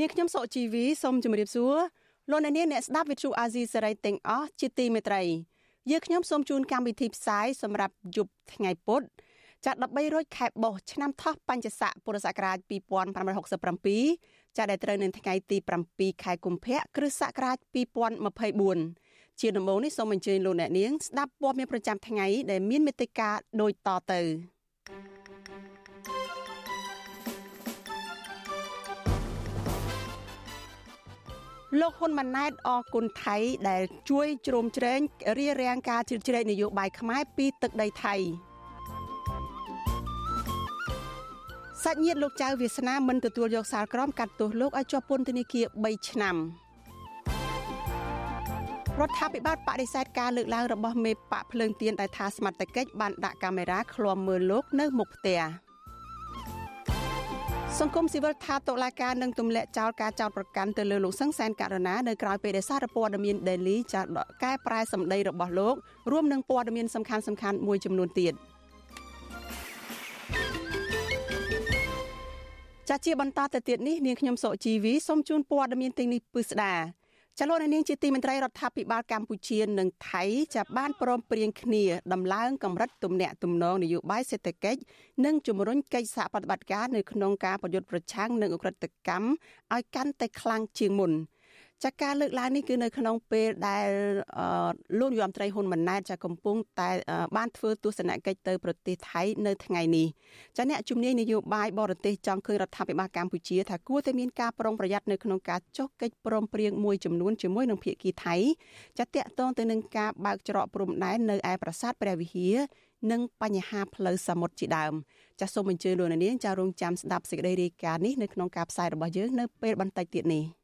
[0.00, 1.76] នាងខ្ញុំសុជីវីសូមជម្រាបសួរ
[2.30, 5.22] លោកអ្នកនាងអ្នកស្ដាប់ Vithu Azisari ទាំងអស់ជាទីមេត្រី
[5.90, 9.02] យើខ្ញុំសូមជូនកម្មវិធីផ្សាយសម្រាប់យប់ថ្ងៃពុធ
[9.64, 12.58] ចាត់13រោចខែបោះឆ្នាំថោះបញ្ញស័កពុរសករាជ
[13.42, 15.56] 2567ចាត់ដែលត្រូវនៅថ្ងៃទី
[15.90, 17.56] 7ខែកុម្ភៈគ្រិស្តសករាជ
[18.64, 24.20] 2024ជាដំបូងនេះសូមអញ្ជើញលោកអ្នកនាងស្ដាប់ព័ត៌មានប្រចាំថ្ងៃដែលមានមេត្តាដូចតទៅ
[31.80, 33.36] លោកហ៊ុនម៉ាណែតអគុណថៃ
[33.68, 35.00] ដែលជួយជ្រោមជ្រែង
[35.38, 38.14] រៀបរៀងការជ្រៀតជ្រែកនយោបាយខ្មែរពីទឹកដីថៃ
[41.84, 46.36] សាច់ញាតិលោកចៅវាសនាមិនទទួលយកសាលក្រមកាត់ទោសលោកឲ្យជាប់ពន្ធនាគារ3ឆ្នាំ
[49.00, 55.63] រដ្ឋាភិបាលបដិសេធការលើកឡើងរបស់មេបកភ្លើងទៀនដែលថាសមត្ថកិច្ចបានដាក់កាមេរ៉ាឃ្លាំមើលលោកនៅមុខផ្ទះ
[57.80, 64.10] សង្គមស៊ីវិលថាតុលាការនឹងទម្លាក់ចោលការចោទប្រកាន់ទៅលើលោកសឹងសែនករណានៅក្រៅពេលដែលសារព័ត៌មាន Daily ចាត់
[64.42, 65.74] កែប្រែសម្ដីរបស់លោក
[66.10, 68.34] រួមនឹងព័ត៌មានសំខាន់ៗមួយចំនួនទៀត។
[72.88, 76.74] ចាជាបន្តទៅទៀតនេះនាងខ្ញុំសុជីវីសូមជូនព័ត៌មានទាំងនេះពិស្ដា
[77.40, 84.80] ចលនានាងជាទីមន្ត្រីរដ្ឋាភិបាលកម្ពុជានិងថៃចាបានព្រមព្រៀងគ្នាដំឡើងកម្រិតទំនាក់ទំនងនយោបាយសេដ្ឋកិច្ច
[85.24, 89.26] និងជំរុញកិច្ចសហប្រតិបត្តិការនៅក្នុងការប្រយុទ្ធប្រឆាំងនឹងអ ுக ្រិតកម្ម
[89.74, 91.12] ឲ្យកាន់តែខ្លាំងជាងមុន។
[91.84, 93.88] ចាការលើកឡើងនេះគឺនៅក្នុងពេលដែល
[94.98, 96.90] លោកនាយរដ្ឋមន្ត្រីហ៊ុនម៉ាណែតចាកំពុងតែ
[97.36, 100.06] បានធ្វើទស្សនកិច្ចទៅប្រទេសថៃនៅថ្ងៃនេះ
[100.56, 108.36] ចាអ្នកជំនាញនយោបាយបរទេសចង់ឃើញរដ្ឋាភិបាលកម្ពុជាថាគួរតែមានការប្រុងប្រយ័ត្ននៅក្នុងការចុះកិច្ចព្រមព្រៀងមួយចំនួនជាមួយនឹងភាគីថៃ
[108.98, 112.56] ចាតកតងទៅនឹងការបើកច្រកព្រំដែននៅឯប្រាសាទព្រះវិហារ
[113.12, 114.92] និងបញ្ហាផ្លូវសមុទ្រជាដើម
[115.40, 120.44] ចាសសូមអញ្ជើញលោកនាងចារងចាំស្ដាប់សេចក្តីរាយការណ៍នេះនៅក្នុងការផ្សាយរបស់យើងនៅពេលបន្តិចទៀតនេះ។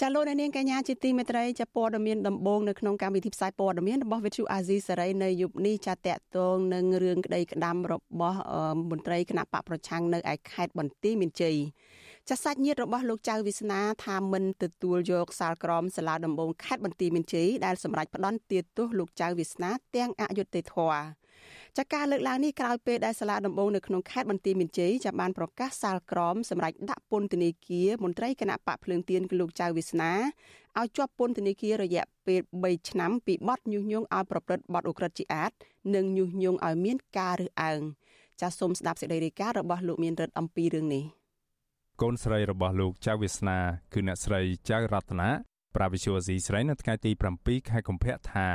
[0.00, 8.40] ចាលោកនាងកញ្ញាជាទីមេត្រីចាព័ត៌មានដំបូងនៅក្នុងកម្មវិធីផ្សាយព័ត៌មានរបស់ Vithu Azizi សេរីនៅយប់នេះចាតកតងនឹងរឿងក្តីក្តាំរបស់
[8.90, 11.56] មន្ត្រីគណៈបកប្រឆាំងនៅឯខេត្តបន្ទាយមានជ័យ
[12.28, 21.04] ចាសាច់ញាតិរបស់លោកចៅវិស្នាថាមិនទទួលយកសាលក្រមសាលាដំបងខេត្តបន្ទាយមានជ័យដែលសម្រេចផ្ដន់ទាទោសលោកចៅវិស្នាទាំងអយុត្តិធម៌
[21.78, 30.12] ចាការលើកឡើងនេះក្រោយពេលដែលសាលាដំបងនៅក្នុងខេត្តបន្ទាយមានជ័យចាំបានប្រកាសសាលក្រមសម្រាប់ដាក់ពន្ធនាគារមន្ត្រីគណៈបកភ្លើងទៀនលោកចៅវាសនា
[30.78, 35.52] ឲ្យជាប់ពន្ធនាគាររយៈពេល3ឆ្នាំពីបទញុះញង់ឲ្យប្រព្រឹត្តបទឧក្រិដ្ឋជាអាត
[35.94, 37.80] និងញុះញង់ឲ្យមានការរើសអើង
[38.40, 41.04] ចាសសូមស្ដាប់សេចក្តីរាយការណ៍របស់លោកមានរិទ្ធអំពីរឿងនេះ
[42.02, 43.58] កូនស្រីរបស់លោកចៅវាសនា
[43.92, 44.40] គឺអ្នកស្រី
[44.70, 45.30] ចៅរតនា
[45.76, 47.10] ប្រាវិសុវស៊ីស្រីនៅថ្ងៃទី
[47.40, 48.48] 7ខែកុម្ភៈថា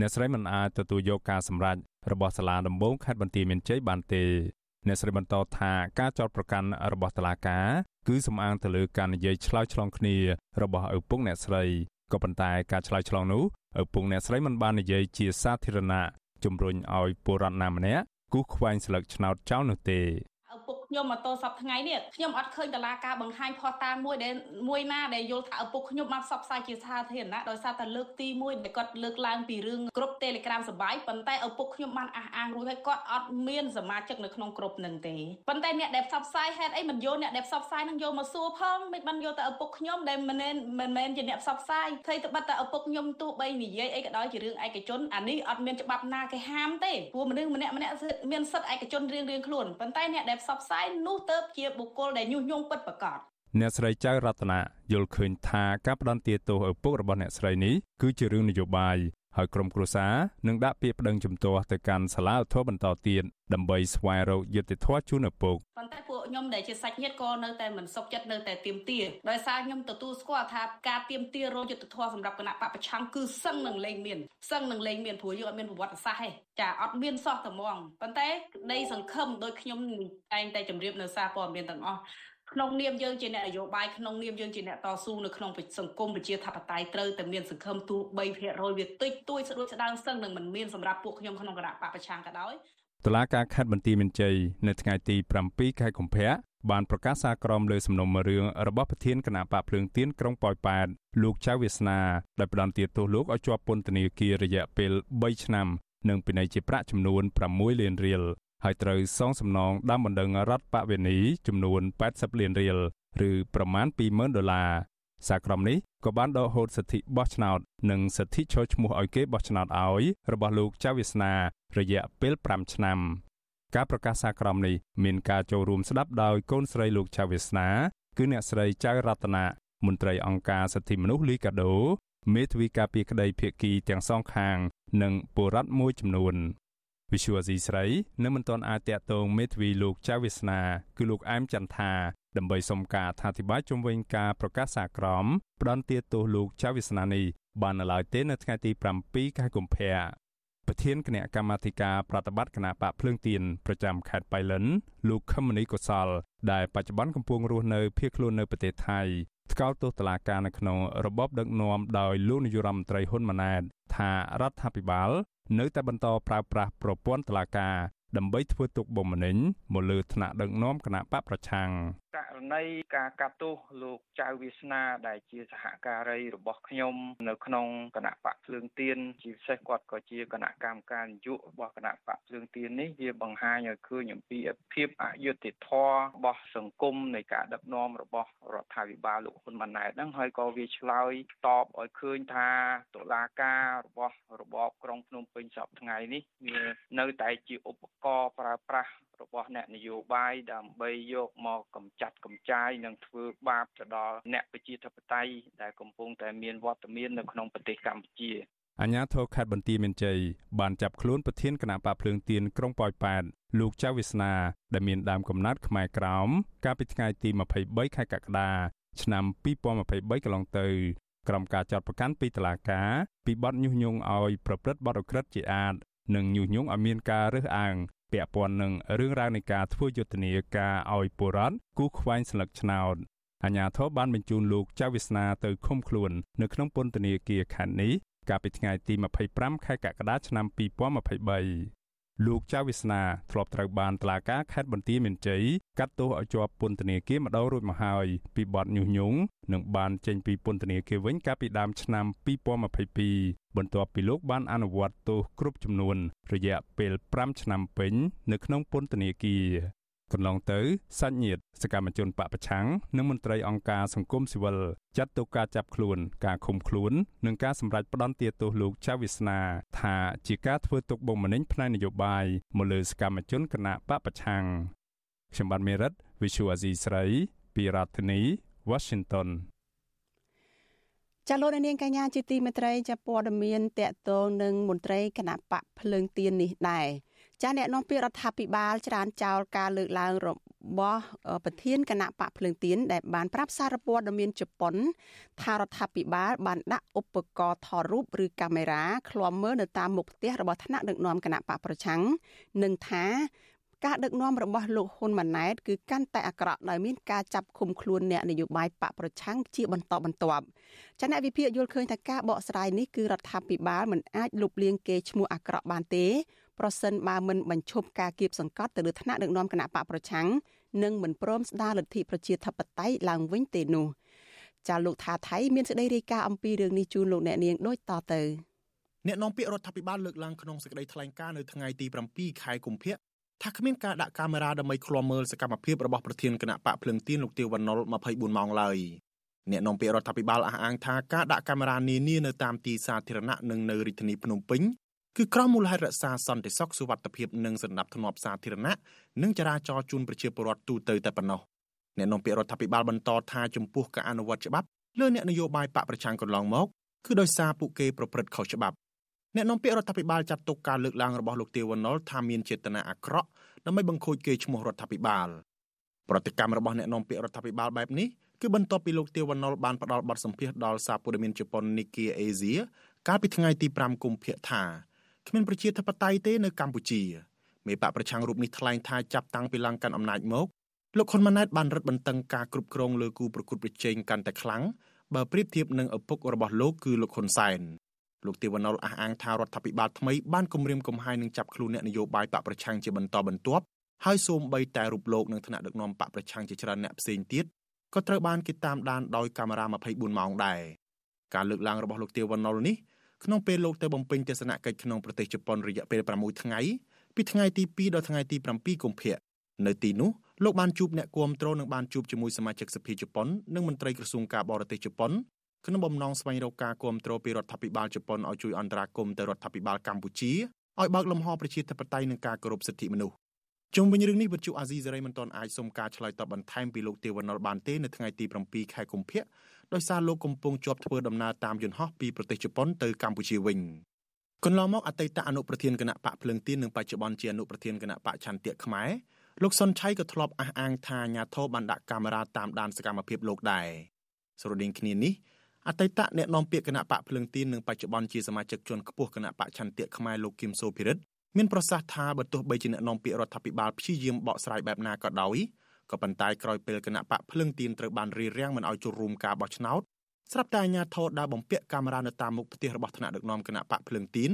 [0.00, 1.76] អ្នកស្រីមិនអាចទទួលយកការសម្រេច
[2.12, 4.24] របស់សាលាដំបងខេត្តបន្ទាយមានជ័យបានទេ
[4.86, 7.66] អ្នកស្រីបន្តថាការចោទប្រកាន់របស់តុលាការ
[8.08, 10.16] គឺសំអាងទៅលើការនិយាយឆ្លើយឆ្លងគ្នា
[10.62, 11.64] របស់ឪពុកអ្នកស្រី
[12.12, 13.42] ក៏ប៉ុន្តែការឆ្លើយឆ្លងនោះ
[13.82, 16.02] ឪពុកអ្នកស្រីមិនបាននិយាយជាសាធារណៈ
[16.44, 20.31] ជំរុញឲ្យពលរដ្ឋណាម្នាក់គូសខ្វែងស្លឹកឆ្នោតចោលនោះទេឪពុក
[20.92, 24.34] ខ្ញុំមកតសប្ថ្ងៃនេះខ្ញុំអត់ឃើញតឡាការបង្ហាញផុសតាមមួយដែល
[24.68, 35.16] មួយណាដែលយល់ថាឪពុកខ្ញុំបានផ្សព្វផ្សាយជាសាធារណៈដោយសារតែលើកទី1ដែលគាត់លើកឡើងពីរឿងក្រុម Telegram សបាយប៉ុន្តែឪពុកខ្ញុំបានអះអាងរួចហើយគាត់អត់មានសមាជិកនៅក្នុងក្រុមនឹងទេ
[35.48, 47.92] ប៉ុន្តែអ្នកដែលផ្សព្វផ្សាយហេតុអីមិនយកអ្នកដែលផ្សព្វផ្សាយនឹងយកមកសួរផងមិនបានយកតែឪពុកខ្ញុំដែលមិនមែនមិនមែនជាអ្នកផ្សព្វផ្សាយថៃទៅបាត់តែឪពុកខ្ញុំទោះបីនិយាយអីក៏ដោយជារឿងឯកជនអានេះអត់មានច្បាប់ណាគេហាមទេព្រោះមនុស្សម្នាក់ម្នាក់
[48.32, 53.18] មានសិទ្ធិឯកជនរៀងៗខ្លួនប៉ុន្តែអ្នកដែលផ្សព្វផ្សាយនោះទៅជាបុគ្គលដែលញុះញង់ពិតប្រាកដ
[53.60, 54.60] អ្នកស្រីចៅរតនា
[54.92, 58.98] យល់ឃើញថាការផ្ដន់ទាទោសឪពុករបស់អ្នកស្រីនេះគឺជារឿងនយោបាយ
[59.36, 60.12] ហើយក្រុមគ្រួសារ
[60.46, 63.24] នឹងដាក់ពាក្យប្តឹងជំទាស់ទៅកាន់សាលាឧទ្ធរបន្តទៀត
[63.54, 69.00] ដើម្បីស្វែងរកយុត្តិធម៌ជូនឪពុកប៉ុន្តែពួកខ្ញុំដែលជាសាច់ញាតិក៏នៅតែមិនសុខចិត្តនៅតែទៀមទា
[69.30, 74.18] ដោយសារខ្ញុំទទួលស្គាល់ថាការទៀមទារកយុត្តិធម៌សម្រាប់គណៈបពប្រឆាំងគឺសឹងនឹងលែងមាន
[74.50, 76.30] សឹងនឹងលែងមានព្រោះយើងអត់មានប្រវត្តិសាស្ត្រទេ
[76.60, 79.78] ចាអត់មានសោះតែហ្មងប៉ុន្តែក្តីសង្ឃឹមដោយខ្ញុំ
[80.32, 82.00] តែងតែជម្រាបនៅសារព័ត៌មានទាំងអស់
[82.52, 87.96] ក្នុងនាមយើងជាអ្នកនយោបាយក្នុងនាមយើងជាអ្នកតស៊ូនៅក្នុងសង្គមប្រជាធិបតេយ្យត្រូវតែមានសង្ឃឹមទូ
[88.38, 92.52] 3%វាតិចតួចស្ដួចស្ដើងសឹងនឹងមិនមានសម្រាប់ពួកខ្ញុំក្នុងគណៈបកប្រឆាំងក៏ដោយ
[93.06, 94.34] តឡាការខេត្តបន្ទាយមានជ័យ
[94.68, 95.16] នៅថ្ងៃទី
[95.48, 96.30] 7ខែកុម្ភៈ
[96.70, 100.86] បានប្រកាសសារក្រមលើសំណុំរឿងរបស់ប្រធានគណៈបកភ្លើងទៀនក្រុងប៉ោយប៉ែត
[101.22, 102.00] លោកចៅវាសនា
[102.38, 105.66] ដែលផ្ដន្ទាទោសលោកឲ្យជាប់ពន្ធនាគាររយៈពេល3ឆ្នាំ
[106.08, 107.22] និងពិន័យជាប្រាក់ចំនួន
[107.52, 108.22] 6លានរៀល
[108.64, 112.78] ហើយត្រូវសងសំណងដើមបណ្ដឹងរដ្ឋបវេនីចំនួន80លានរៀល
[113.28, 114.70] ឬប្រមាណ20,000ដុល្លារ
[115.28, 117.58] សារក្រមនេះក៏បានដកហូតសិទ្ធិបោះឆ្នោត
[117.90, 121.32] និងសិទ្ធិចូលឈ្មោះឲ្យគេបោះឆ្នោតឲ្យរបស់លោកចៅវាសនា
[121.78, 122.98] រយៈពេល5ឆ្នាំ
[123.74, 124.74] ការប្រកាសសារក្រមនេះ
[125.04, 127.68] មានការចូលរួមស្ដាប់ដោយកូនស្រីលោកចៅវាសនា
[128.16, 129.44] គឺអ្នកស្រីចៅរតនា
[129.86, 131.74] មន្ត្រីអង្គការសិទ្ធិមនុស្សលីកាដូ
[132.34, 134.56] មេធាវីការពារក្តីភៀកគីទាំងសងខាង
[135.02, 136.36] និងបុរដ្ឋមួយចំនួន
[137.12, 137.84] វិសុវអាស៊ីស្រី
[138.24, 140.60] នៅមិនទាន់អាចតាក់ទងមេធាវីលោកចៅវាសនា
[140.96, 141.92] គឺលោកអែមចន្ទថា
[142.36, 145.26] ដើម្បីសុំការអធិប្បាយជុំវិញការប្រកាសសារក្រម
[145.60, 147.24] ផ្ដន្ទាទោសលោកចៅវាសនានេះ
[147.62, 148.70] បាននៅឡើយទេនៅថ្ងៃទី
[149.04, 149.94] 7ខែកុម្ភៈ
[150.66, 154.64] ប្រធានគណៈកម្មាធិការប្រតិបត្តិគណៈបកភ្លើងទៀនប្រចាំខេត្តបៃលិន
[155.08, 156.08] លោកខមនីកុសល
[156.52, 159.00] ដែលបច្ចុប្បន្នកំពុងរស់នៅភៀសខ្លួននៅប្រទេសថៃ
[159.52, 163.62] ថ្កោលទោសតុលាការនៅក្នុងរបបដឹកនាំដោយលោកនាយរដ្ឋមន្ត្រីហ៊ុនម៉ាណែត
[163.96, 164.10] ថា
[164.40, 165.10] រដ្ឋាភិបាល
[165.58, 167.74] នៅតែបន្តប្រើប្រាស់ប្រព័ន្ធតុលាការ
[168.16, 169.36] ដើម្បីធ្វើទុកបុកម្នេញ
[169.72, 171.70] មកលើថ្នាក់ដឹកនាំគណៈបកប្រឆាំង
[172.16, 172.62] ករណី
[172.96, 176.94] ការកាត់ទោសលោកចៅវាសនាដែលជាសហការីរបស់ខ្ញុំ
[177.28, 177.66] នៅក្នុង
[177.96, 184.38] គណៈបកភ្លើងទៀនជាពិសេសគាត់ក៏ជាគណៈកម្មការនយោបាយរបស់គណៈបកភ្លើងទៀននេះវាបង្ហាញឲ្យឃើញអំពី
[184.72, 191.12] ភាពអយុត្តិធម៌របស់សង្គមនៃការដឹកនាំរបស់រដ្ឋាភិបាលលោកហ៊ុនម៉ាណែតហ្នឹងហើយក៏វាឆ្លើយ
[191.46, 192.48] តបឲ្យឃើញថា
[192.94, 196.60] តុលាការរបស់របបក្រុងភ្នំពេញសពថ្ងៃនេះវា
[196.98, 205.32] នៅតែជាឧបករណ៍ប្រើប្រាស់ របស់អ្នកនយោបាយដើម្បីយកមកកម្ចាត់កម្ចាយនិងធ្វើបាបទៅដល់អ្នកប្រជាធិបតេយ្យ
[205.62, 208.32] ដែលកំពុងតែមានវត្តមាននៅក្នុងប្រទេសកម្ពុជា
[208.80, 210.18] អាញាធរខេត្តបន្ទាយមានជ័យ
[210.60, 213.22] បានចាប់ខ្លួនប្រធានគណៈបកភ្លើងទៀនក្រុងប៉ោយប៉ែត
[213.58, 214.32] លោកចៅវាសនា
[214.74, 216.28] ដែលមានដើមកំណត់ខ្មែរក្រោម
[216.64, 217.30] កាលពីថ្ងៃទី
[217.62, 218.50] 23ខែកក្កដា
[219.02, 220.68] ឆ្នាំ2023កន្លងទៅ
[221.28, 222.90] ក្រុមការចាត់ប្រកាន់ពីតុលាការ
[223.26, 225.74] ពីបទញុះញង់ឲ្យប្រព្រឹត្តបទអក្រិតជាអាត
[226.14, 227.76] និងញុះញង់ឲ្យមានការរើសអើង
[228.12, 232.96] ពាក់ព័ន្ធនឹងរឿងរ៉ាវនៃការធ្វើយុទ្ធនាការឲ្យបុរដ្ឋគូខ្វែងស្លឹកឆ្នោត
[233.44, 236.10] អាញាធរបានបញ្ជូនលោកចៅវាសនាទៅឃុំខ្លួន
[236.42, 237.92] នៅក្នុងពន្ធនាគារខណ្ឌនេះ
[238.28, 238.94] កាលពីថ្ងៃទី
[239.28, 241.81] 25ខែកក្កដាឆ្នាំ2023
[242.26, 245.42] លោកចៅវាសនាធ្លាប់ត្រូវបានតុលាការខេត្តបន្ទាយមានជ័យ
[245.78, 249.18] កាត់ទោសឲ្យជាប់ពន្ធនាគារម្ដងរួចមកហើយពីបទញុះញង់
[249.52, 252.06] និងបានចេញពីពន្ធនាគារវិញកាលពីដើមឆ្នាំ
[252.80, 255.96] 2022បន្ទាប់ពីលោកបានអនុវត្តទោសគ្រប់ចំនួន
[256.32, 257.92] រយៈពេល5ឆ្នាំពេញ
[258.32, 259.44] នៅក្នុងពន្ធនាគារ
[260.12, 260.60] កន្លងទៅ
[261.00, 262.66] សាច់ញាតិសកម្មជនបពប្រឆាំង
[262.96, 264.58] និងមន្ត្រីអង្គការសង្គមស៊ីវិល
[264.96, 266.92] ចាត់ទុកការចាប់ខ្លួនការឃុំខ្លួន
[267.26, 269.40] និងការសម្រេចផ្ដន្ទាទោសលោកចៅវាសនា
[269.80, 272.24] ថាជាការធ្វើទុកបុកម្នេញផ្នែកនយោបាយ
[272.56, 274.44] មកលើសកម្មជនគណៈបពប្រឆាំង
[275.34, 275.92] ខ្ញុំបានមេរិត
[276.22, 277.04] Visual Asia ស្រី
[277.54, 278.20] ពីរដ្ឋធានី
[278.70, 279.28] Washington
[281.28, 286.86] ចាលោកនាងកញ្ញាជាទីមេត្រីចាព័ត៌មានតកតងនឹងមន្ត្រីគណៈបកភ្លើងទៀននេះដែរ
[287.42, 290.28] ចាអ្នកនាំពាក្យរដ្ឋាភិបាលច្រានចោលការលើកឡើងរ
[290.78, 291.02] បស់
[291.44, 294.74] ប្រធានគណៈបកភ្លើងទៀនដែលបានប្រាប់សារព័ត៌មានជប៉ុន
[295.42, 302.00] ថារដ្ឋាភិបាលបានដាក់ឧបករណ៍ថតរូបឬកាមេរ៉ាឃ្លាំមើលនៅតាមមុខផ្ទះរបស់ថ្នាក់ដឹកនាំគណៈបកប្រឆាំង
[302.62, 303.04] និងថា
[303.84, 310.44] ការដឹកនាំរបស់លោកហ៊ុនម៉ាណែតគឺកាន់តែអាក្រក់ដោយមានការចាប់ឃុំខ្លួនអ្នកនយោបាយបកប្រឆាំងជាបន្តបន្ទាប់
[311.00, 316.06] ចាអ្នកវិភាគយល់ឃើញថាការបកស្រាយនេះគឺរដ្ឋាភិបាលមិនអាចលុបលាងគេឈ្មោះអាក្រក់បានទេ
[316.62, 320.26] ប្រសិនបើមិនបញ្ឈប់ការគៀបសង្កត់ទៅលើថ្នាក់ដឹកនាំគណៈបកប្រឆាំង
[320.82, 323.86] និងមិនព្រមស្ដារលទ្ធិប្រជាធិបតេយ្យឡើងវិញទេនោះ
[324.68, 328.22] ចាលោកថាថៃមានសេចក្តីរាយការណ៍អំពីរឿងនេះជូនលោកអ្នកនាងដូចតទៅ
[329.06, 332.94] អ្នកនាំពាក្យរដ្ឋាភិបាលលើកឡើងក្នុងសេចក្តីថ្លែងការណ៍នៅថ្ងៃទី7ខែកុម្ភៈ
[333.42, 337.78] ថាគ្មានការដាក់កាមេរ៉ាដើម្បីឃ្លាំមើលសកម្មភាពរបស់ប្រធានគណៈបកភ្លឹងទៀនលោកទាវវណ្ណុល
[338.08, 338.78] 24ម៉ោងឡើយ
[339.50, 344.62] អ្នកនាំពាក្យរដ្ឋាភិបាលអះអាងថាការដាក់កាមេរ៉ានានានៅតាមទីសាធារណៈនិងនៅរាជធានីភ្នំពេញ
[345.18, 348.74] គឺក្រមមូលហេតុរក្សាសន្តិសុខសុវត្ថិភាពនិងសន្តិភាពសាធារណៈ
[349.22, 351.40] និងចរាចរណ៍ជូនប្រជាពលរដ្ឋទូទៅតែប៉ុណ្ណោះ
[351.98, 354.66] អ្នកនាំពាក្យរដ្ឋាភិបាលបន្តថាចំពោះការអនុវត្តច្បាប់
[354.98, 356.66] លើអ្នកនយោបាយបកប្រឆាំងកន្លងមក
[357.06, 358.76] គឺដោយសារពួកគេប្រព្រឹត្តខុសច្បាប់
[359.36, 363.28] អ្នកនាំពាក្យរដ្ឋាភិបាលចាត់ទុកការលើកឡើងរបស់លោកទាវវណ្ណុលថាមានចេតនាអាក្រក់
[363.66, 365.28] ដើម្បីបង្ខូចកេរ្តិ៍ឈ្មោះរដ្ឋាភិបាល
[366.08, 368.08] ប្រតិកម្មរបស់អ្នកនាំពាក្យរដ្ឋាភិបាលបែបនេះ
[368.40, 372.60] គឺបន្ទាប់ពីលោកទាវវណ្ណុលបានផ្ដល់បទសម្ភាសន៍ដល់សារព័ត៌មានជប៉ុន Nikkei Asia
[373.08, 374.62] កាលពីថ្ងៃទី5កុម្ភៈថា
[375.28, 377.02] គ្មានប្រជាធិបតេយ្យទេនៅកម្ពុជា
[377.66, 380.46] មេបកប្រឆាំងរូបនេះថ្លែងថាចាប់តាំងពីឡើងកាន់អំណាចមក
[380.98, 384.62] លោកហ៊ុនម៉ាណែតបានរឹតបន្តឹងការគ្រប់គ្រងលើគូប្រកួតប្រជែងកាន់តែខ្លាំង
[385.14, 387.60] បើប្រៀបធៀបនឹងឪពុករបស់លោកគឺលោកហ៊ុនសែន
[388.26, 393.64] លោកទេវណុលអះអាងថារដ្ឋាភិបាលថ្មីបានគម្រាមកំហែងនឹងចាប់ខ្លួនអ្នកនយោបាយបកប្រឆាំងជាបន្តបន្ទាប់
[394.04, 397.44] ហើយសូម្បីតែរូបលោកនិងថ្នាក់ដឹកនាំបកប្រឆាំងជាច្រើនអ្នកផ្សេងទៀត
[397.94, 400.60] ក៏ត្រូវបានគេតាមដានដោយកាមេរ៉ា24ម៉ោងដែរ
[401.34, 402.76] ការលើកឡើងរបស់លោកទេវណុលនេះ
[403.24, 406.60] ក្នុងពេលលោកទៅបំពេញទស្សនកិច្ចក្នុងប្រទេសជប៉ុនរយៈពេល6ថ្ងៃ
[407.14, 409.16] ពីថ្ងៃទី2ដល់ថ្ងៃទី7កុម្ភៈ
[409.66, 410.10] នៅទីនោះ
[410.44, 415.12] លោកបានជួបអ្នកគាំទ្រនិងបានជួបជាមួយសមាជិកសភាជប៉ុននិងមន្ត្រីក្រសួងការបរទេសជប៉ុន
[415.66, 420.32] ក្នុងបំណងស្វែងរកការគាំទ្រពីរដ្ឋាភិបាលជប៉ុនឲ្យជួយអន្តរាគមន៍ទៅរដ្ឋាភិបាលកម្ពុជា
[420.80, 423.16] ឲ្យបើកលំហប្រជាធិបតេយ្យនិងការគោរពសិទ្ធិមនុស្ស
[423.76, 429.22] ជុំវិញរឿងនេះវិទ្យុអាស៊ីសេរីមិនទាន់អាចសុំការឆ្លើយតបបន្ថែមពីលោកទេវណ្ណុលបានទេនៅថ្ងៃទី7ខែកុម្ភៈ
[429.74, 433.58] ដោយសារលោកកំពុងជាប់ធ្វើដំណើរតាមយន្តហោះពីប្រទេសជប៉ុនទៅកម្ពុជាវិញ
[434.44, 438.88] កន្លងមកអតីតអនុប្រធានគណៈបកភ្លើងទៀននិងបច្ចុប្បន្នជាអនុប្រធានគណៈបកឆន្ទៈខ្មែរ
[439.42, 443.66] លោកសុនឆៃក៏ធ្លាប់អះអាងថាអាញាធរបានដាក់កាមេរ៉ាតាមដានសកម្មភាពលោកដែរ
[444.40, 445.12] ស្រដៀងគ្នានេះ
[445.68, 451.02] អតីតអ្នកនាំពាក្យគណៈបកភ្លើងទៀននិងបច្ចុប្បន្នជាសមាជិកជាន់ខ្ពស់គណៈបកឆន្ទៈខ្មែរលោកគឹមសូភិរិទ្ធ
[451.36, 455.36] មានប្រសាសន៍ថាបើទោះបីជាអ្នកនាំពាក្យរដ្ឋាភិបាលព្យាយាមបកស្រាយបែបណាក៏ដោយ
[455.92, 459.80] ក៏ប៉ុន្តែក្រោយពេលគណៈបកភ្លើងទៀនត្រូវបានរៀបរៀងមិនឲ្យចូលរួមការបោះឆ្នោត
[460.32, 464.30] ស្រាប់តែអាជ្ញាធរដើរបំពាក់កាមេរ៉ានៅតាមមុខផ្ទះរបស់ថ្នាក់ដឹកនាំគណៈបកភ្លើងទៀន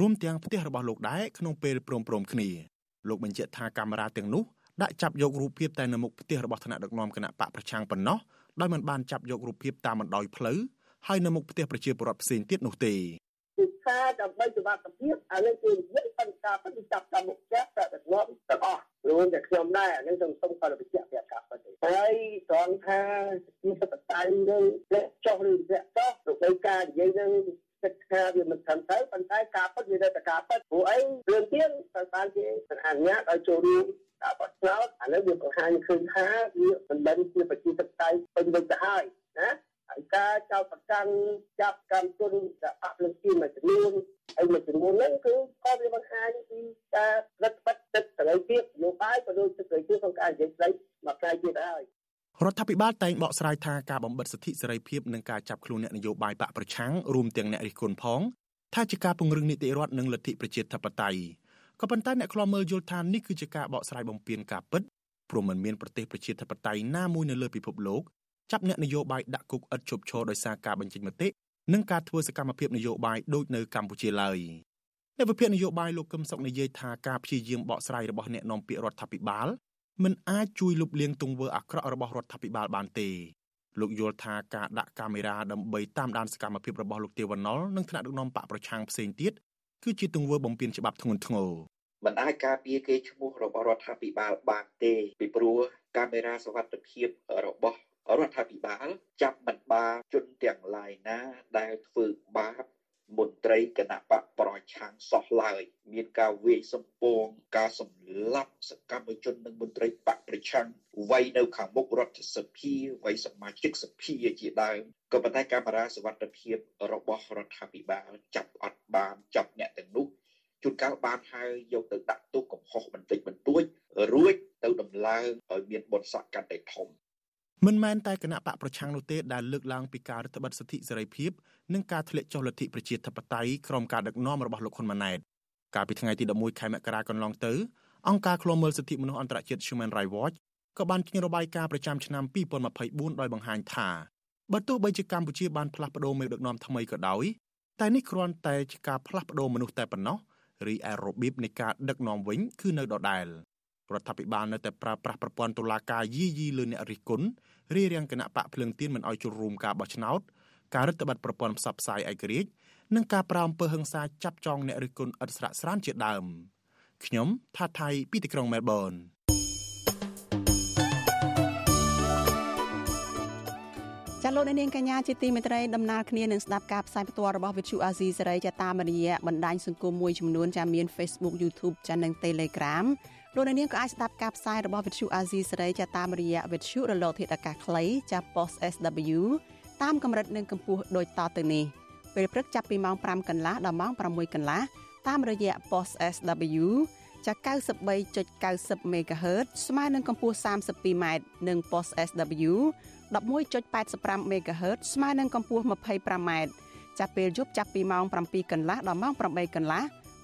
[0.00, 2.48] រួមទាំងផ្ទះរបស់លោកដែរក្នុងពេលព្រមព្រំគ្នា
[3.08, 4.42] លោកបញ្ជាក់ថាកាមេរ៉ាទាំងនោះ
[4.82, 8.18] ដាក់ចាប់យករូបភាពតែនៅមុខផ្ទះរបស់ថ្នាក់ដឹកនាំគណៈបកប្រឆាំងប៉ុណ្ណោះ
[8.60, 10.58] ដោយមិនបានចាប់យករូបភាពតាមបណ្ដោយផ្លូវ
[11.06, 12.94] ហើយនៅមុខផ្ទះប្រជាពលរដ្ឋផ្សេងទៀតនោះទេ
[13.88, 22.12] គឺថាដើម្បីសុវត្ថិភាពឥឡូវគឺនិយាយបញ្ហាពិតចាប់តាមមុខផ្ទះតែដឹកនាំទាំងអស់រួមតែខ្ញុំដែរអានេះខ្ញុំសូមគាត់បញ្ជាក់ប្រាប់ការពិតហើយ
[22.50, 23.00] ត្រង់ថា
[23.62, 24.62] ជាសត្វតៃនឹង
[24.94, 27.30] លេខចុះឬលាក់ចុះទៅដោយការនិយាយនឹង
[27.82, 32.44] គិតថាវាមិនត្រឹមត្រូវប៉ុន្តែការពិតវានៅតែការពិតព្រោះអីរឿងទៀតត្រូវបានគេ
[32.86, 33.84] អនុញ្ញាតឲ្យចូលរួម
[34.22, 36.26] ការបោះឆ្នោតអានេះវាបង្ហាញឃើញថា
[36.58, 39.04] វាមិនមែនជាប្រជាធិបតេយ្យពេញលេញទៅហើយ
[39.38, 39.67] ណាហើយ
[40.16, 41.12] ការចោទប្រកាន់
[41.60, 43.92] ចាប់កម្មជនដែលអពលជាមួយចំនួន
[44.36, 46.60] ហើយមួយចំនួនហ្នឹងគឺក៏វាបង្ហាញពី
[46.96, 50.68] ការរឹតបន្តឹងសេរីភាពនយោបាយក៏ដូចសេរីភាពក្នុងការនិយាយស្ដី
[51.06, 51.82] មកផ្នែកទៀតហើយ
[52.44, 58.20] រដ្ឋាភិបាលតែងបកស្រាយថាការបំបិតសិទ្ធិសេរីភាពនិងការចាប់ខ្លួនអ្នកនយោបាយបកប្រឆាំងរួមទាំងអ្នករិះគន់ផង
[58.74, 61.20] ថាជាការពង្រឹងនីតិរដ្ឋនិងលទ្ធិប្រជាធិបតេយ្យ
[61.80, 64.82] ក៏ប៉ុន្តែអ្នកខ្លាំមើលយល់ថានេះគឺជាការបកស្រាយបំពេញការពិត
[65.30, 68.02] ព្រោះមិនមានប្រទេសប្រជាធិបតេយ្យណាមួយនៅលើពិភពលោក
[68.52, 71.28] ចាប់អ្នកនយោបាយដាក់គុកឥតឈប់ឈរដោយសារការបញ្ចេញមតិ
[71.72, 74.38] និងការធ្វើសកម្មភាពនយោបាយដូចនៅកម្ពុជាឡើយ
[75.16, 79.46] អ្នកវិភាគនយោបាយលោកកឹមសុខនិយាយថាការព្យាយាមបកស្រាយរបស់អ្នកនាំពាក្យរដ្ឋាភិបាល
[80.04, 83.08] មិនអាចជួយលុបលាងទង្វើអាក្រក់របស់រដ្ឋាភិបាលបានទេ
[83.80, 89.32] លោកយល់ថាការដាក់កាមេរ៉ាដើម្បីតាមដានសកម្មភាពរបស់លោកទេវណ្ណុលនិងថ្នាក់ដឹកនាំបកប្រឆាំងផ្សេងទៀត
[89.84, 91.50] គឺជាទង្វើបំពានច្បាប់ធ្ងន់ធ្ងរ
[92.04, 95.56] មិនអាចការពារគេឈ្មោះរបស់រដ្ឋាភិបាលបានទេពីព្រោះ
[95.96, 97.08] កាមេរ៉ាសវត្ថិភាព
[97.46, 97.78] របស់
[98.16, 98.86] រដ្ឋាភិបាល
[99.22, 101.20] ចាប់មិនបានជនទាំងឡាយណា
[101.58, 102.06] ដែលធ្វើ
[102.38, 102.64] បាប
[103.18, 105.62] មន្ត្រីគណៈបកប្រឆាំងសោះឡើយ
[105.92, 107.24] មានការវាយសម្ពង
[107.56, 110.68] ការសម្លាប់សកម្មជននិងមន្ត្រីបកប្រឆាំង
[111.10, 112.74] វាយនៅខាងមុខរដ្ឋសភា
[113.04, 116.56] វាយសមាជិកសភាជាដើមក៏ប៉ុន្តែកាមេរ៉ាសវត្ថិភាព
[116.92, 120.06] របស់រដ្ឋាភិបាលចាប់អត់បានចាប់អ្នកទាំងនោះ
[120.62, 123.62] ជួនកាលបានហើយយកទៅដាក់ទោសកំហុសបន្តិចបន្តួច
[124.14, 124.34] រួច
[124.64, 126.88] ទៅដំឡើងឲ្យមានបុណ្យស័ក្តិកាន់តែធំ
[127.66, 131.30] មិនមែនតែគណៈបកប្រឆាំងនោះទេដែលលើកឡើងពីការរដ្ឋបិទសិទ្ធិសេរីភាព
[131.74, 135.18] និងការធ្លាក់ចុះលទ្ធិប្រជាធិបតេយ្យក្រោមការដឹកនាំរបស់លោកហ៊ុនម៉ាណែត
[135.74, 137.52] កាលពីថ្ងៃទី11ខែមករាកន្លងទៅ
[138.08, 140.36] អង្គការឃ្លាំមើលសិទ្ធិមនុស្សអន្តរជាតិ Human Rights Watch
[140.78, 142.24] ក៏បានចេញរបាយការណ៍ប្រចាំឆ្នាំ
[142.72, 143.88] 2024ដោយបង្ហាញថា
[144.52, 147.24] បើទោះបីជាកម្ពុជាបានផ្លាស់ប្តូរមេដឹកនាំថ្មីក៏ដោយ
[147.80, 150.18] តែនេះគ្រាន់តែជាការផ្លាស់ប្តូរមនុស្សតែប៉ុណ្ណោះ
[150.66, 153.26] រីឯរបៀបនៃការដឹកនាំវិញគឺនៅដដែល
[153.92, 157.26] រដ្ឋាភិបាលនៅតែប្រើប្រាស់ប្រព័ន្ធតុលាការយីយីលើអ្នករិះគន់
[157.74, 160.20] រារាំងគណៈបកភ្លើងទៀនមិនឲ្យចូលរួមការបោះឆ្នោត
[160.74, 162.50] ការរដ្ឋបတ်ប្រព័ន្ធផ្សព្វផ្សាយឯករាជ្យ
[162.94, 166.24] និងការប្រាអំពើហិង្សាចាប់ចងអ្នករិះគន់ឥតស្រាកស្រានជាដើម
[167.04, 168.92] ខ្ញុំថាថៃពីទីក្រុងមែលប៊ន
[174.22, 182.84] ចាលោកនាងកញ្ញាជាទីមេត្រីដំណើរគ្នានឹងស្ដាប់ការផ្សាយផ្ទាល់របស់ Vithu Azizi សេរីចាតាមរយៈបណ្ដាញសង្គមមួយចំនួនចាមាន Facebook YouTube ចានិង Telegram
[183.34, 189.20] លោកនាងក៏អាចស្ដាប់ការផ្សាយរបស់ Vithu Azizi សេរីចាតាមរយៈ Vithu រលកធាតុអាកាសខ្លីចា Post SW
[189.82, 191.64] តាមកម្រិតនិងកម្ពស់ដូចតទៅនេះ
[192.14, 194.60] ពេលព្រឹកចាប់ពីម៉ោង5កន្លះដល់ម៉ោង6កន្លះ
[195.08, 196.66] តាមរយៈ Post SW
[197.26, 197.32] ចា
[198.12, 201.04] 93.90 MHz ស្មើនឹងកម្ពស់ 32m
[201.48, 202.52] និង Post SW
[203.12, 206.30] 11.85 MHz ស្មើនឹងកម្ពស់ 25m
[206.98, 209.82] ចាប់ពេលយប់ចាប់ពីម៉ោង7កន្លះដល់ម៉ោង8កន្លះ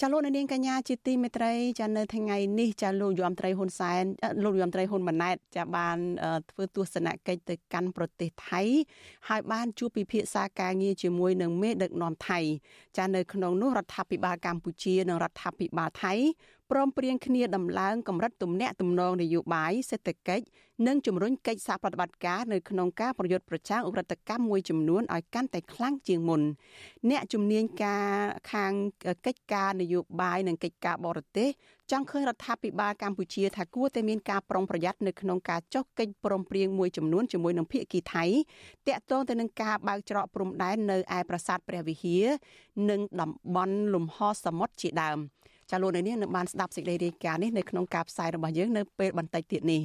[0.00, 4.02] ចាលោកនាងកញ្ញាជាទីមេត្រីចានៅថ្ងៃនេះចាលោកយមត្រីហ៊ុនសែន
[4.44, 5.96] លោកយមត្រីហ៊ុនម៉ាណែតចាបាន
[6.50, 8.62] ធ្វើទស្សនកិច្ចទៅកាន់ប្រទេសថៃ
[9.28, 12.40] ហើយបានជួបពិភាក្សាការងារជាមួយនឹងមេដឹកនាំថៃ
[12.96, 16.14] ចានៅក្នុងនោះរដ្ឋាភិបាលកម្ពុជានិងរដ្ឋាភិបាលថៃ
[16.72, 20.44] ព្រមព្រៀងគ្នាដំឡើងកម្រិតទំនាក់ទំនងនយោបាយសេដ្ឋកិច្ច
[20.86, 26.40] និងជំរុញកិច្ចសហប្រតិបត្តិការនៅក្នុងការប្រយុទ្ធប្រឆាំងឧក្រិដ្ឋកម្មមួយចំនួនឲ្យកាន់តែខ្លាំងជាងមុន
[27.10, 28.06] អ្នកជំនាញការ
[28.52, 28.72] ខាង
[29.26, 31.48] កិច្ចការនយោបាយនិងកិច្ចការបរទេស
[31.90, 38.24] ចង់ឃើញរដ្ឋាភិបាលកម្ពុជាថាគួរតែមានការប្រុងប្រយ័ត្ននៅក្នុងការចុះកិច្ចព្រមព្រៀងមួយចំនួនជាមួយនឹងភៀកគីថៃ
[38.88, 42.24] តាក់ទងទៅនឹងការបើកច្រកព្រំដែននៅឯប្រាសាទព្រះវិហារ
[42.90, 45.20] និងតំបន់លំហសមុទ្រជាដើម។
[45.72, 49.82] ចាលោកនាងនឹងបានស្ដាប់សេចក្តីរាយការណ៍នេះនៅក្នុងការផ្សាយរបស់យើងនៅពេលបន្តិចទៀតនេះ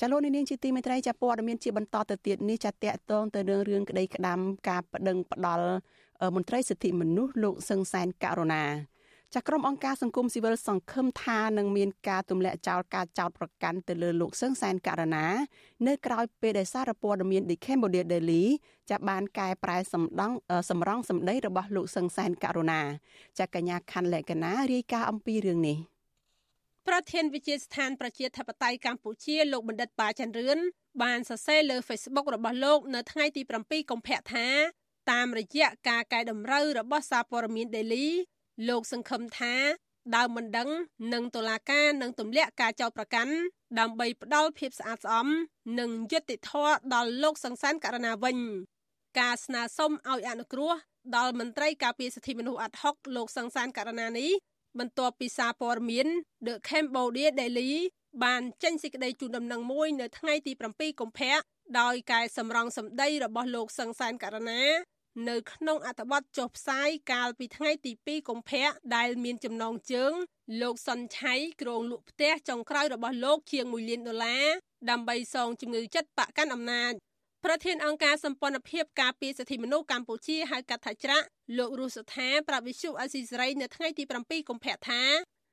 [0.00, 5.68] ចាលោកនាងជាទីមេត្រីចាព័ត៌មានជាបន្តទៅទៀតនេះចាតកតងទៅនឹងរឿងក្តីក្តាំការប្តឹងផ្ដាល់
[6.36, 8.64] មន្ត្រីសិទ្ធិមនុស្សលោកសឹងសែនករណា
[9.34, 15.26] ចាក្រុមអង្គការសង្គមស៊ីវិលសង្ឃឹមថានឹងមានការទម្លាក់ចោលការចោទប្រកាន់ទៅលើលោកសឹងសែនករណា
[15.86, 18.44] នៅក្រៅពេលដែលសារព័ត៌មាន The Cambodia Daily
[18.90, 20.32] ចាបានកែប្រែសម្ដង
[20.70, 22.80] សម្រងសម្ដីរបស់លោកសឹងសែនករណា
[23.38, 25.78] ចាកញ្ញាខណ្ឌលក្ខណារាយការណ៍អំពីរឿងនេះ
[26.88, 30.58] ប្រធានវិជាស្ថានប្រជាធិបតេយ្យកម្ពុជាលោកបណ្ឌិតបាចន្ទរឿន
[31.02, 34.46] បានសរសេរលើ Facebook របស់លោកនៅថ្ងៃទី7កុម្ភៈថា
[35.12, 38.08] តាមរយៈការកែតម្រូវរបស់សារព័ត៌មាន Daily
[38.68, 39.54] លោកសង្ឃឹមថា
[40.16, 40.68] ដើមមិនដឹង
[41.12, 43.32] នឹងតុលាការនឹងទម្លាក់ការចោទប្រកាន់
[43.78, 45.26] ដើម្បីផ្ដល់ភាពស្អាតស្អំ
[45.80, 48.36] និងយុត្តិធម៌ដល់លោកសង្សានករណីវិញ
[49.20, 50.72] ការស្នើសុំឲ្យអនុគ្រោះ
[51.16, 54.30] ដល់មន្ត្រីការពារសិទ្ធិមនុស្សអាត់ហុកលោកសង្សានករណីនេះ
[54.78, 56.06] បន្ទាប់ពីសារព័ត៌មាន
[56.46, 57.72] The Cambodia Daily
[58.24, 61.38] បានចេញសេចក្តីជូនដំណឹងមួយនៅថ្ងៃទី7កុម្ភៈ
[61.80, 64.62] ដោយកែសម្រងសម្ដីរបស់លោកសង្សានករណី
[65.26, 70.12] នៅក្នុងអត្ថបទចុះផ្សាយកាលពីថ្ងៃទី2កុម្ភៈដែលមានចំណងជើង
[70.62, 74.46] លោកសុនឆៃក្រងលក់ផ្ទះចុងក្រោយរបស់លោកជាង1លានដុល្លារ
[74.90, 76.92] ដើម្បីសងជំងឺចិត្តបកកាន់អំណាច
[77.44, 81.26] ប្រធានអង្គការសម្ព័ន្ធភាពការពារសិទ្ធិមនុស្សកម្ពុជាហៅកាត់ថាច្រាក់
[81.58, 85.02] លោករស់សុថាប្រាប់វិសុអេស៊ីសរ៉ៃនៅថ្ងៃទី7កុម្ភៈថា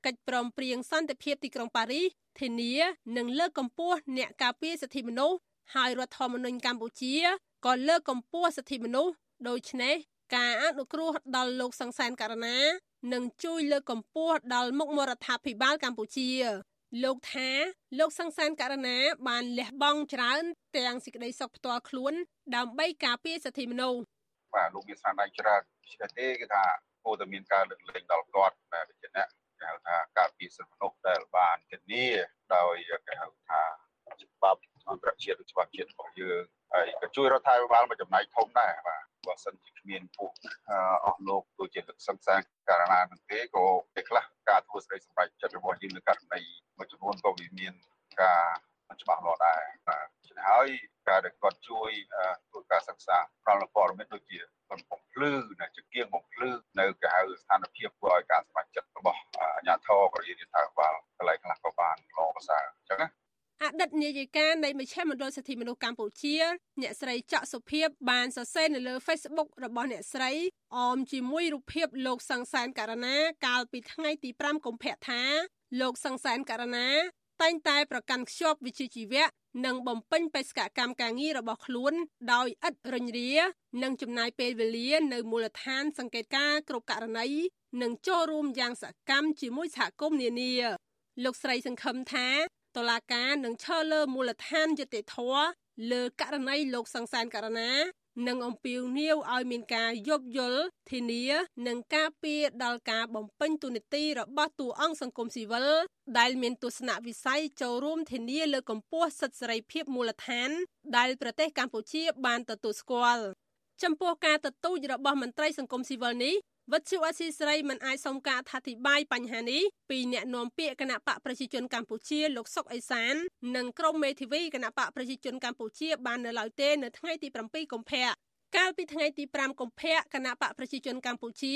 [0.05, 2.07] កិច្ចព្រមព្រៀងសន្តិភាពទីក្រុងប៉ារីស
[2.39, 2.75] ធានា
[3.17, 5.37] នឹងលើកកម្ពស់អ្នកការពារសិទ្ធិមនុស្ស
[5.75, 7.15] ហើយរដ្ឋធម្មនុញ្ញកម្ពុជា
[7.65, 9.11] ក៏លើកកម្ពស់សិទ្ធិមនុស្ស
[9.49, 9.95] ដូច្នេះ
[10.35, 12.57] ការអនុគ្រោះដល់លោកសង្សានករណា
[13.13, 16.29] នឹងជួយលើកកម្ពស់ដល់មុខមរដ្ឋាភិបាលកម្ពុជា
[17.03, 17.49] លោកថា
[17.99, 20.43] លោកសង្សានករណាបានលះបង់ច្រើន
[20.77, 22.13] ទាំងសេចក្តីសុខផ្ទាល់ខ្លួន
[22.55, 24.01] ដើម្បីការពារសិទ្ធិមនុស្ស
[24.55, 25.61] បាទលោកមានស្នាដៃច្រើន
[25.93, 26.63] ឆ្នេះទេគឺថា
[27.03, 29.27] គួរតែមានការលើកលែងដល់គាត់ដែលជាអ្នក
[29.59, 32.05] គេហៅថាការពារសិទ្ធិមនុស្សដែលបានធានា
[32.55, 32.75] ដោយ
[33.07, 33.61] គេហៅថា
[34.21, 36.41] ច្បាប់អន្តរជាតិឬច្បាប់ជាតិរបស់យើង
[36.73, 40.31] ហើយក៏ជួយរដ្ឋាភិបាលមួយចំណែកធំដែរបាទ បើសិនជាគ្មានពួក
[41.05, 46.41] អស់លោកដូចជាទឹកសង្សារករណីនឹងទេក៏ពេលខ្លះការធ្វើស្ដីសម្រេចចិត្តរបស់យើងនៅករណី
[46.77, 47.73] មួយចំនួនក៏វាមាន
[48.21, 48.43] ការ
[48.89, 50.67] មិនច្បាស់លាស់ដែរបាទចឹងហើយ
[51.07, 51.91] ការដែលគាត់ជួយ
[52.49, 63.07] ធ្វើការសិក្សាប្រលព័ត៌មានដូចជាបំភ្លឺនៅជាគៀងបំភ្លឺនៅគេហៅស្ថានភាពធ្វើឲ្យការសម្រេចចិត្តរបស់អាជ្ញាធរក៏រៀនថាបាលកន្លែងខ្លះក៏បានល្អប្រសើរអញ្ចឹងណា
[63.63, 66.35] អតីតនាយិកានៃមជ្ឈមណ្ឌលសិទ្ធិមនុស្សកម្ពុជា
[66.81, 70.31] អ្នកស្រីច័កសុភាពបានសរសេរនៅលើ Facebook របស់អ្នកស្រី
[70.77, 73.15] អមជាមួយរូបភាពលោកសង្សានករណា
[73.45, 75.21] កាលពីថ្ងៃទី5កុម្ភៈថា
[75.81, 76.89] លោកសង្សានករណា
[77.41, 79.25] តែងតែប្រកាន់ខ្ជាប់វិជ្ជាជីវៈ
[79.65, 81.93] និងបំពេញបេសកកម្មការងាររបស់ខ្លួន
[82.33, 83.33] ដោយឥតរញរា
[83.83, 87.27] និងចំណាយពេលវេលានៅមូលដ្ឋាន សង្កេតការគ្រប់ករណី
[87.81, 90.53] និងចូលរួមយ៉ាងសកម្មជាមួយសហគមន៍នានា
[91.23, 92.27] លោកស្រីសង្ឃឹមថា
[92.77, 95.45] តុលាការនឹងឈរលើមូលដ្ឋានយុត្តិធម៌
[95.91, 97.71] លើករណីលោកសង្សានករណា
[98.27, 100.61] និងអំពាវនាវឲ្យមានការយោគយល់
[100.91, 101.25] ធានា
[101.67, 105.67] និងការពារដល់ការបំពេញទូនាទីរបស់តួអង្គសង្គមស៊ីវិល
[106.19, 110.49] ដែលមានទស្សនវិស័យចូលរួមធានាលើកម្ពស់សិទ្ធិសេរីភាពមូលដ្ឋាន
[110.97, 113.23] ដែលប្រទេសកម្ពុជាបានទទួលស្គាល់
[113.83, 116.35] ចំពោះការទទូចរបស់មន្ត្រីសង្គមស៊ីវិលនេះ
[116.73, 123.15] វត្តជអសីស្រីមិនអាចសុំការអធិប្បាយបញ្ហានេះពីអ្នកនាំពាក្យគណៈបកប្រជាជនកម្ពុជាលោកសុកអេសាន
[123.55, 128.07] និងក្រុមមេធាវីគណៈបកប្រជាជនកម្ពុជាបាននៅឡើយទេនៅថ្ងៃទី7កុម្ភៈ
[128.55, 131.55] កាលពីថ្ងៃទី5កុម្ភៈគណៈបកប្រជាជនកម្ពុជា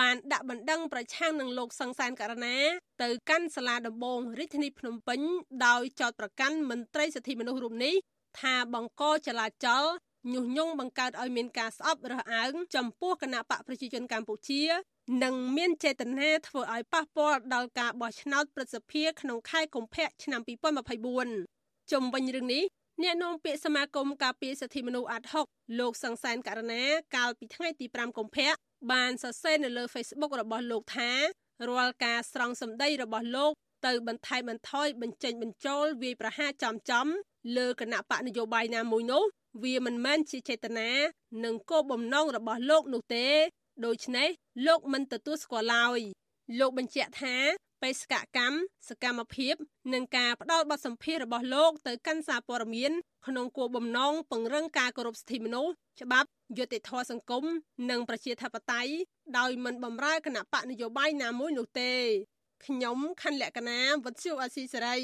[0.00, 2.56] បានដាក់បណ្ដឹងប្រឆាំងនឹងលោកសង្សានករណា
[3.02, 5.20] ទៅកាន់សាលាដំបងរាជធានីភ្នំពេញ
[5.66, 7.94] ដោយចោទប្រកាន់មន្ត្រីសិទ្ធិមនុស្សរូបនេះ
[8.40, 9.84] ថាបង្កចលាចល
[10.32, 14.62] ញុះញង់បង្កើតឲ្យមានការស្អប់រើសអើងចំពោះគណៈបកប្រជាជនកម្ពុជា
[15.22, 20.40] និងមានចេតនាធ្វើឲ្យប៉ះពាល់ដល់ការបោះឆ្នោតប្រសិទ្ធភាពក្នុងខែកុម្ភៈឆ្នាំ
[21.16, 22.64] 2024ជុំវិញរឿងនេះ
[23.02, 25.46] អ្នកនាំពាក្យសមាគមការពារសិទ្ធិមនុស្សអាត់ហុក
[25.78, 26.82] លោកសង្សានករណា
[27.16, 28.52] កាលពីថ្ងៃទី5កុម្ភៈ
[28.92, 31.10] បានសរសេរនៅលើ Facebook របស់លោកថា
[31.68, 33.52] រាល់ការស្រង់សម្ដីរបស់លោក
[33.86, 37.06] ទៅបន្ថែមបន្ថយបញ្ចេញបញ្ចូលវាយប្រហារចំចំ
[37.56, 39.24] លើគណៈបកនយោបាយណាមួយនោះ
[39.62, 40.90] វាមិនមែនជាចេតនា
[41.44, 43.26] និងគោលបំណងរបស់លោកនោះទេ
[43.84, 44.28] ដូច្នេះ
[44.66, 46.00] លោកមិនទទួលស្គាល់ឡើយ
[46.58, 47.36] លោកបញ្ជាក់ថា
[47.82, 48.56] បេសកកម្ម
[48.88, 49.54] សកម្មភាព
[49.92, 52.92] និងការផ្ដល់បទសម្ភាសរបស់លោកទៅកាន់សារព័ត៌មាន
[53.26, 57.44] ក្នុងគោលបំណងពង្រឹងការគោរពសិទ្ធិមនុស្សច្បាប់យុត្តិធម៌សង្គម
[57.90, 58.92] និងប្រជាធិបតេយ្យ
[59.38, 61.92] ដោយមិនបំរើគណៈបកនយោបាយណាមួយនោះទេ
[62.64, 64.98] ខ្ញុំខណ្ឌលក្ខណាវុទ្ធុអាស៊ីសេរី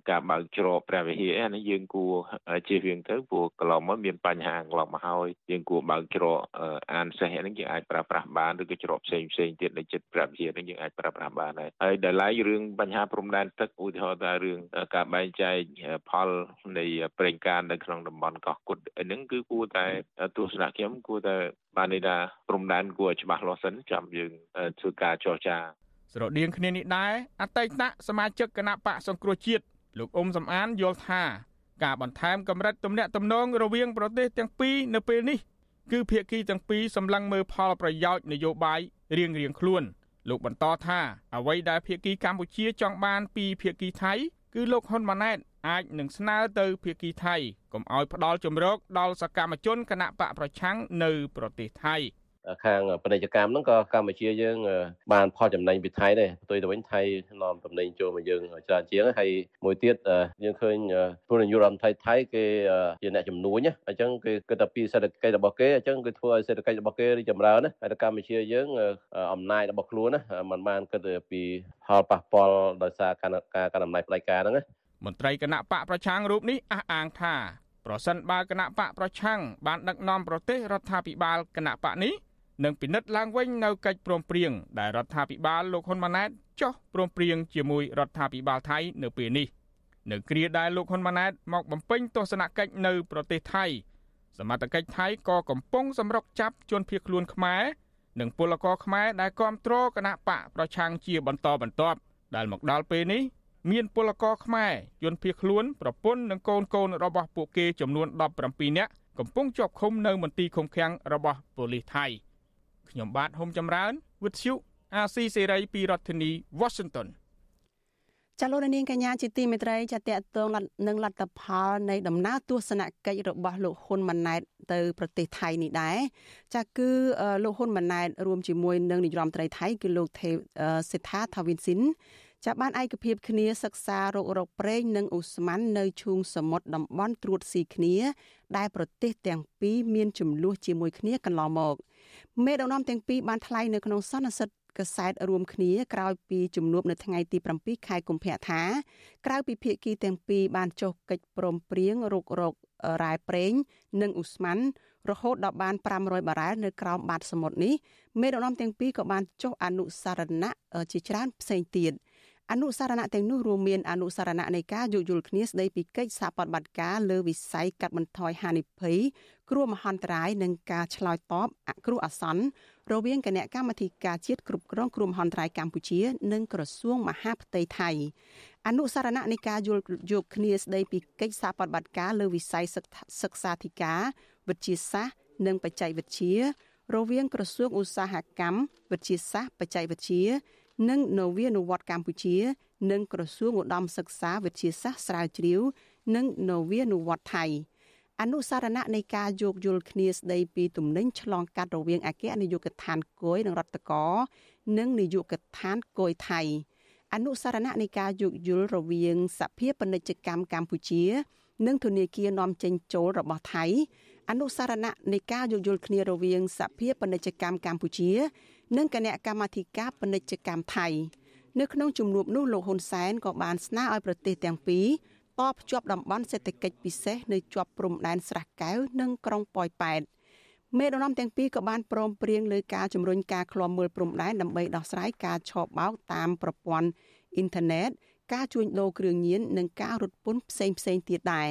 [0.09, 2.13] ការបើកច្រកព្រះវិហារអានេះយើងគួរ
[2.67, 6.37] ជៀសវាងទៅព្រោះកន្លងមកមានបញ្ហាកន្លងមកហើយយើងគួរបើកច្រក
[6.93, 14.59] អានសេះហ្នឹងយើងអាចប្រើប្រាស់បានឬក៏ច្រកផ្សេងផ្សេងទៀតនៅចិត្តព្រះវិហារហ្នឹងយើងអាចប្រើប្រាស់បានហើយហើយដល់ឡែករឿងបញ្ហាព្រំដែនទឹកឧទាហរណ៍ថារឿង
[14.95, 15.57] ការបែងចែក
[16.09, 16.29] ផល
[16.77, 16.85] នៃ
[17.19, 19.85] ប្រេងកាតនៅក្នុងតំបន់កោះគុតហ្នឹងគឺគួរតែ
[20.37, 21.35] ទស្សនៈខ្ញុំគួរតែ
[21.77, 24.31] បានន័យថាព្រំដែនគួរច្បាស់លាស់សិនចាំយើង
[24.79, 25.57] ធ្វើការចរចា
[26.13, 29.63] ស្រដៀងគ្នានេះដែរអតីតសមាជិកគណៈបកសង្គ្រោះជាតិ
[29.97, 31.23] លោកអ៊ុំសំអានយល់ថា
[31.83, 35.39] ការបន្ថែមកម្រិតទំនាក់ទំនងរវាងប្រទេសទាំងពីរនៅពេលនេះ
[35.91, 38.79] គឺភាគីទាំងពីរសម្លឹងមើលផលប្រយោជន៍នយោបាយ
[39.17, 39.83] រៀងរៀងខ្លួន
[40.29, 40.99] លោកបន្តថា
[41.35, 44.13] អ្វីដែលភាគីកម្ពុជាចង់បានពីភាគីថៃ
[44.53, 47.35] គឺលោកហ៊ុនម៉ាណែតអាចនឹងស្នើទៅភាគីថៃ
[47.73, 51.95] កុំឲ្យផ្ដាល់ជំរកដល់សកម្មជនគណៈបកប្រឆាំងនៅប្រទេសថៃ។
[52.65, 54.57] ខាងពាណិជ្ជកម្មហ្នឹងក៏កម្ពុជាយើង
[55.13, 57.01] បានផលចំណេញពីថៃដែរផ្ទុយទៅវិញថៃ
[57.41, 59.29] នាំតំណែងចូលមកយើងច្រើនជាងហើយ
[59.65, 59.95] មួយទៀត
[60.43, 60.77] យើងឃើញ
[61.27, 62.43] ពលរដ្ឋរដ្ឋថៃថៃគេ
[63.01, 68.67] ជាអ្នកជំនួញអញ្ចឹងគេគិតតែពីសេដ្ឋកិច្ចរបស់គេអញ្ចឹងគឺធ្វើឲ្យសេដ្ឋកិច្ចរបស់គេរីកចម្រើនណាហើយកម្ពុជាយើង
[69.33, 71.41] អំណាចរបស់ខ្លួនណាมันបានគិតពី
[71.85, 73.31] ផលប៉ះពាល់ដោយសារការ
[73.73, 74.63] ការអំណាចផ្ដាច់ការហ្នឹងណា
[75.05, 77.35] មន្ត្រីគណៈបកប្រឆាំងរូបនេះអះអាងថា
[77.85, 82.13] ប្រសិនបើគណៈបកប្រឆាំងបានដឹកនាំប្រទេសរដ្ឋាភិបាលគណៈបកនេះ
[82.63, 86.29] និងពិនិត្យឡើងវិញនៅកិច្ចព្រមព្រៀងដែលរដ្ឋាភិបាលលោកហ៊ុនម៉ាណែត
[86.61, 89.47] ចុះព្រមព្រៀងជាមួយរដ្ឋាភិបាលថៃនៅពេលនេះ
[90.11, 93.65] នៅគ្រាដែលលោកហ៊ុនម៉ាណែតមកបំពេញទស្សនកិច្ចនៅប្រទេសថៃ
[94.37, 97.63] សមត្ថកិច្ចថៃក៏កំពុងសម្រុកចាប់ជនភៀសខ្លួនខ្មែរ
[98.19, 101.97] និងពលករខ្មែរដែលគ្រប់គ្រងគណៈបកប្រឆាំងជាបន្តបន្ទាប់
[102.35, 103.21] ដែលមកដល់ពេលនេះ
[103.71, 108.07] មានពលករខ្មែរជនភៀសខ្លួនប្រពន្ធនិងកូនកូនរបស់ពួកគេចំនួន
[108.43, 112.07] 17នាក់កំពុងជាប់ឃុំនៅមន្ទីរឃុំឃាំងរបស់ប៉ូលីសថៃ។
[112.91, 114.53] ខ្ញុំបាទហុំចម្រើនវិទ្យុ
[114.95, 117.07] អាស៊ីសេរីពីរដ្ឋធានី Washington
[118.39, 120.47] ចាលោកនាងកញ្ញាជាទីមេត្រីចាតកតង
[120.87, 124.41] នឹងលទ្ធផលនៃដំណើរទស្សនកិច្ចរបស់លោកហ៊ុនម៉ាណែត
[124.73, 125.97] ទៅប្រទេសថៃនេះដែរ
[126.55, 126.89] ចាគឺ
[127.43, 130.29] លោកហ៊ុនម៉ាណែតរួមជាមួយនឹងនាយរដ្ឋមន្ត្រីថៃគឺលោកទេ
[130.91, 131.79] សេដ្ឋាថាវិនស៊ីន
[132.45, 137.95] ចាប់បានឯកភាពគ្នាសិក្សារោគរោគប្រេងនិងឧស្ម័ននៅឈូងសមុទ្រតំបន់ត្រួតស៊ីគ្នា
[138.57, 141.75] ដែលប្រទេសទាំងពីរមានចំនួនជាមួយគ្នាកន្លងមក
[142.45, 144.49] មេដឹកនាំទាំងពីរបានថ្លែងនៅក្នុងសន្និសីទ
[144.79, 148.61] កសែតរួមគ្នាក្រោយពីជំនួបនៅថ្ងៃទី7ខែកុម្ភៈថា
[149.25, 152.53] ក្រៅពីភាគីទាំងពីរបានចុះកិច្ចព្រមព្រៀងរុករក
[153.03, 153.53] រ៉ែប្រេង
[154.01, 154.57] និងឧស្ម័ន
[155.09, 157.73] រហូតដល់បាន500បារ៉ែលនៅក្រោមបាតសមុទ្រនេះ
[158.21, 160.51] មេដឹកនាំទាំងពីរក៏បានចុះអនុសារណៈ
[160.91, 161.93] ជាច្រើនផ្សេងទៀត។
[162.51, 168.97] អនុសារណៈទាំងនោះរួមមានអនុសារណៈនៃការយោគយល់គ្នាស្ដីពីកិច្ចសហប្រតិបត្តិការលើវិស័យកាត់បន្ថយហានិភ័យ
[169.49, 172.43] គ្រោះមហន្តរាយនិងការឆ្លើយតបអគ្រោះអាសន្ន
[172.91, 177.89] រវាងគណៈកម្មាធិការជាតិគ្រប់គ្រងគ្រោះមហន្តរាយកម្ពុជា និងក្រសួងមហាផ្ទៃថៃ
[178.67, 182.65] អនុសារណៈនៃការយល់យោគគ្នាស្ដីពីកិច្ចសហប្រតិបត្តិការលើវិស័យ
[183.21, 184.01] សិក្សាធិការ
[184.49, 185.15] វិទ្យាសាស្ត្រ
[185.47, 186.35] និងបច្ចេកវិទ្យា
[186.95, 188.59] រវាងក្រសួងឧស្សាហកម្ម
[188.91, 190.25] វិទ្យាសាស្ត្របច្ចេកវិទ្យា
[190.89, 192.37] និងនវានុវត្តន៍កម្ពុជា
[192.91, 195.61] និងក្រសួងឧត្តមសិក្សាវិទ្យាសាស្ត្រស្រាវជ្រាវ
[196.15, 197.45] និងនវានុវត្តន៍ថៃ
[198.21, 204.05] អនុសារណៈនៃការយោគយល់គ្នាស្ដីពីទំនិញឆ្លងកាត់រវាងអគ្គនាយកដ្ឋានគយនិងរដ្ឋកោ
[204.77, 206.41] និងនាយកដ្ឋានគយថៃ
[207.13, 211.03] អនុសារណៈនៃការយោគយល់រវាងសភាពាណិជ្ជកម្មកម្ពុជា
[211.67, 213.65] និងធនាគារនាំចេញចូលរបស់ថៃ
[214.29, 218.11] អនុសារណៈនៃការយោគយល់គ្នារវាងសភាពាណិជ្ជកម្មកម្ពុជា
[218.77, 220.87] និងគណៈកម្មាធិការពាណិជ្ជកម្មថៃ
[221.59, 224.87] នៅក្នុងជំនួបនោះលោកហ៊ុនសែនក៏បានស្នើឲ្យប្រទេសទាំងពីរ
[225.39, 230.01] តភ្ជាប់តំបន់សេដ្ឋកិច្ចពិសេសនៅជាប់ព្រំដែនស្រះកែវនិងក្រុងប៉ោយប៉ែត
[230.77, 236.89] មេដឹកនាំទាំងពីរក៏បានព្រមព្រៀងលើការជំរុញការឃ្លាំមើលព្រំដែនដើម្បីដោះស្រាយការឆបបោកតាមប្រព័ន្ធ
[237.35, 237.89] អ៊ីនធឺណិត
[238.33, 241.49] ការជួញដូរគ្រឿងញៀននិងការរត់ពន្ធផ្សេងផ្សេងទៀតដែរ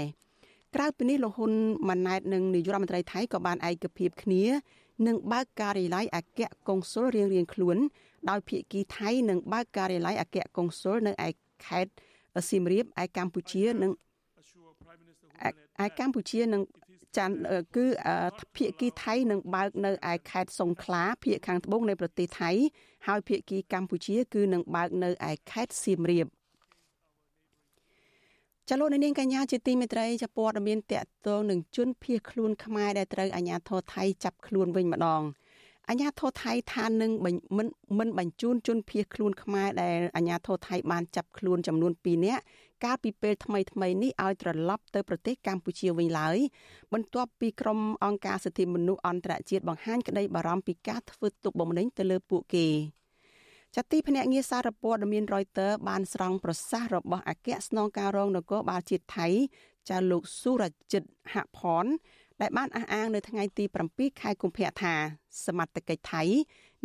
[0.74, 1.52] ក្រៅពីនេះលោកហ៊ុន
[1.88, 4.44] ម៉ាណែតនិងនាយករដ្ឋមន្ត្រីថៃក៏បានឯកភាពគ្នា
[5.06, 7.76] នឹងបើកការិយាល័យអគ្គកុងស៊ុលរៀងៗខ្លួន
[8.30, 11.28] ដោយភាគីថៃនឹងបើកការិយាល័យអគ្គកុងស៊ុលនៅឯ
[11.66, 11.92] ខេត្ត
[12.50, 13.92] សៀមរាបឯកម្ពុជានិង
[15.84, 16.62] ឯកម្ពុជានឹង
[17.16, 17.36] ចាន់
[17.76, 17.86] គឺ
[18.56, 22.50] ភាគីថៃនឹងបើកនៅឯខេត្តសង្ខឡាភាគខាងត្បូងនៃប្រទេសថៃ
[23.06, 26.26] ហើយភាគីកម្ពុជា គឺនឹងបើកនៅឯខេត្តសៀមរាប
[28.72, 35.22] ចលនានាងកញ្ញាជាទីមេត្រីចាព័ត៌មានតកតងនឹងជនភៀសខ្លួនខ្មែរដែលត្រូវអាជ្ញាធរថៃចាប់ខ្លួនវិញម្ដង
[35.88, 37.34] អាញាធរថៃថានឹងមិន
[37.98, 42.42] មិនបញ្ជូនជនភៀសខ្លួនខ្មែរដែលអាញាធរថៃបានចាប់ខ្លួនចំនួន2នាក់
[42.84, 46.36] កាលពីពេលថ្មីថ្មីនេះឲ្យត្រឡប់ទៅប្រទេសកម្ពុជាវិញឡើយ
[46.92, 52.66] បន្ទាប់ពីក្រុមអង្គការសិទ្ធិមនុស្សអន្តរជាតិបង្ហាញក្តីបារម្ភពីការធ្វើទុកបុកម្នេញទៅលើពួកគេ
[53.76, 59.26] ចតិភ្នាក់ងារសារព័ត៌មាន Reuters បានស្រង់ប្រសាសន៍របស់អគ្គស្នងការរងនគរបាលជាតិថៃ
[59.90, 60.62] ចៅលោកសុរ
[60.92, 61.02] ជិត
[61.32, 61.84] ហផន
[62.40, 64.94] ដែលបានអះអាងនៅថ្ងៃទី7ខែកុម្ភៈថា
[65.46, 66.22] សមត្ថកិច្ចថៃ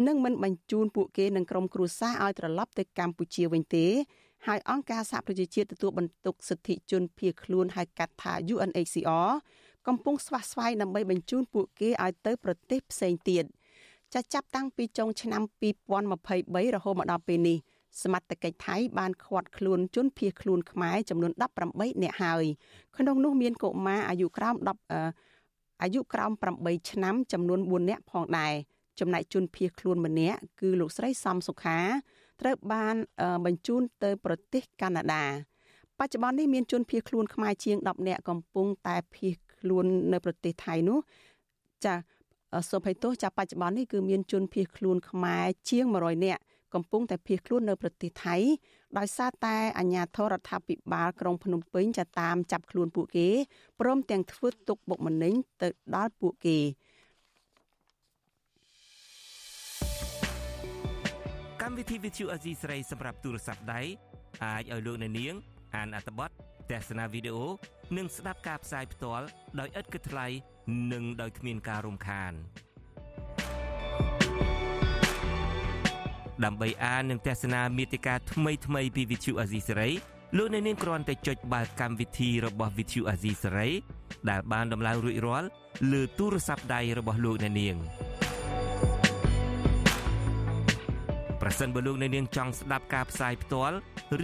[0.07, 3.87] នឹងមិនបញ្ជូនពួកគេនិងក្រុមគ្រួសារឲ្យត្រឡប់ទៅកម្ពុជាវិញទេ
[4.47, 9.31] ហើយអង្គការសហប្រជាជាតិទទួលបន្ទុកសិទ្ធិជនភៀសខ្លួនហៅកាត់ថា UNHCR
[9.87, 13.45] កំពុងស្វះស្វែងដើម្បីបញ្ជូនពួកគេឲ្យទៅប្រទេសផ្សេងទៀត
[14.13, 15.41] ចាចាប់តាំងពីចុងឆ្នាំ
[16.09, 17.57] 2023រហូតមកដល់ពេលនេះ
[18.03, 21.31] សមត្ថកិច្ចថៃបានឃាត់ខ្លួនជនភៀសខ្លួនខ្មែរចំនួន
[21.67, 22.45] 18នាក់ហើយ
[22.97, 24.55] ក្នុងនោះមានកុមារអាយុក្រោម
[25.19, 26.31] 10អាយុក្រោម
[26.61, 28.53] 8ឆ្នាំចំនួន4នាក់ផងដែរ
[28.99, 31.79] ចំណែកជនភៀសខ្លួនម្នាក់គឺលោកស្រីសំសុខា
[32.41, 32.95] ត្រូវបាន
[33.45, 35.25] បញ្ជូនទៅប្រទេសកាណាដា
[35.99, 40.99] បច្ចុប្បន្ននេះមានជនភៀសខ្លួនខ្មែរជាង10នាក់កំពុងតែភៀសខ្លួននៅប្រទេសថៃនោះ
[41.85, 41.93] ចា
[42.69, 46.41] សូមឲ្យទោសចាបច្ចុប្បន្ននេះគឺមានជនភៀសខ្លួនខ្មែរជាង100នាក់
[46.73, 48.35] កំពុងតែភៀសខ្លួននៅប្រទេសថៃ
[48.97, 53.27] ដោយសារតែអាជ្ញាធររដ្ឋាភិបាលក្រុងភ្នំពេញចាតាមចាប់ខ្លួនពួកគេ
[53.79, 56.57] ព្រមទាំងធ្វើទុកបុកម្នេញទៅដល់ពួកគេ
[61.61, 63.81] កម្មវិធី Vithu Azizi ស្រីសម្រាប់ទូរស័ព្ទដៃ
[64.43, 65.33] អាចឲ្យលោកអ្នកនាង
[65.75, 66.29] អានអត្ថបទ
[66.71, 67.47] ទស្សនាវីដេអូ
[67.97, 69.25] និងស្ដាប់ការផ្សាយផ្ទាល់
[69.59, 70.27] ដោយឥតគិតថ្លៃ
[70.91, 72.33] និងដោយគ្មានការរំខាន។
[76.43, 79.91] ដើម្បីអាននិងទស្សនាមេតិការថ្មីថ្មីពី Vithu Azisari
[80.37, 83.71] លោកអ្នកនាងគ្រាន់តែចុចបាល់កម្មវិធីរបស់ Vithu Azisari
[84.29, 85.47] ដែលបានដំឡើងរួចរាល់
[85.91, 87.75] លើទូរស័ព្ទដៃរបស់លោកអ្នកនាង
[91.41, 93.77] ប្រសិនបើលោកអ្នកនាងចង់ស្ដាប់ការផ្សាយផ្ទាល់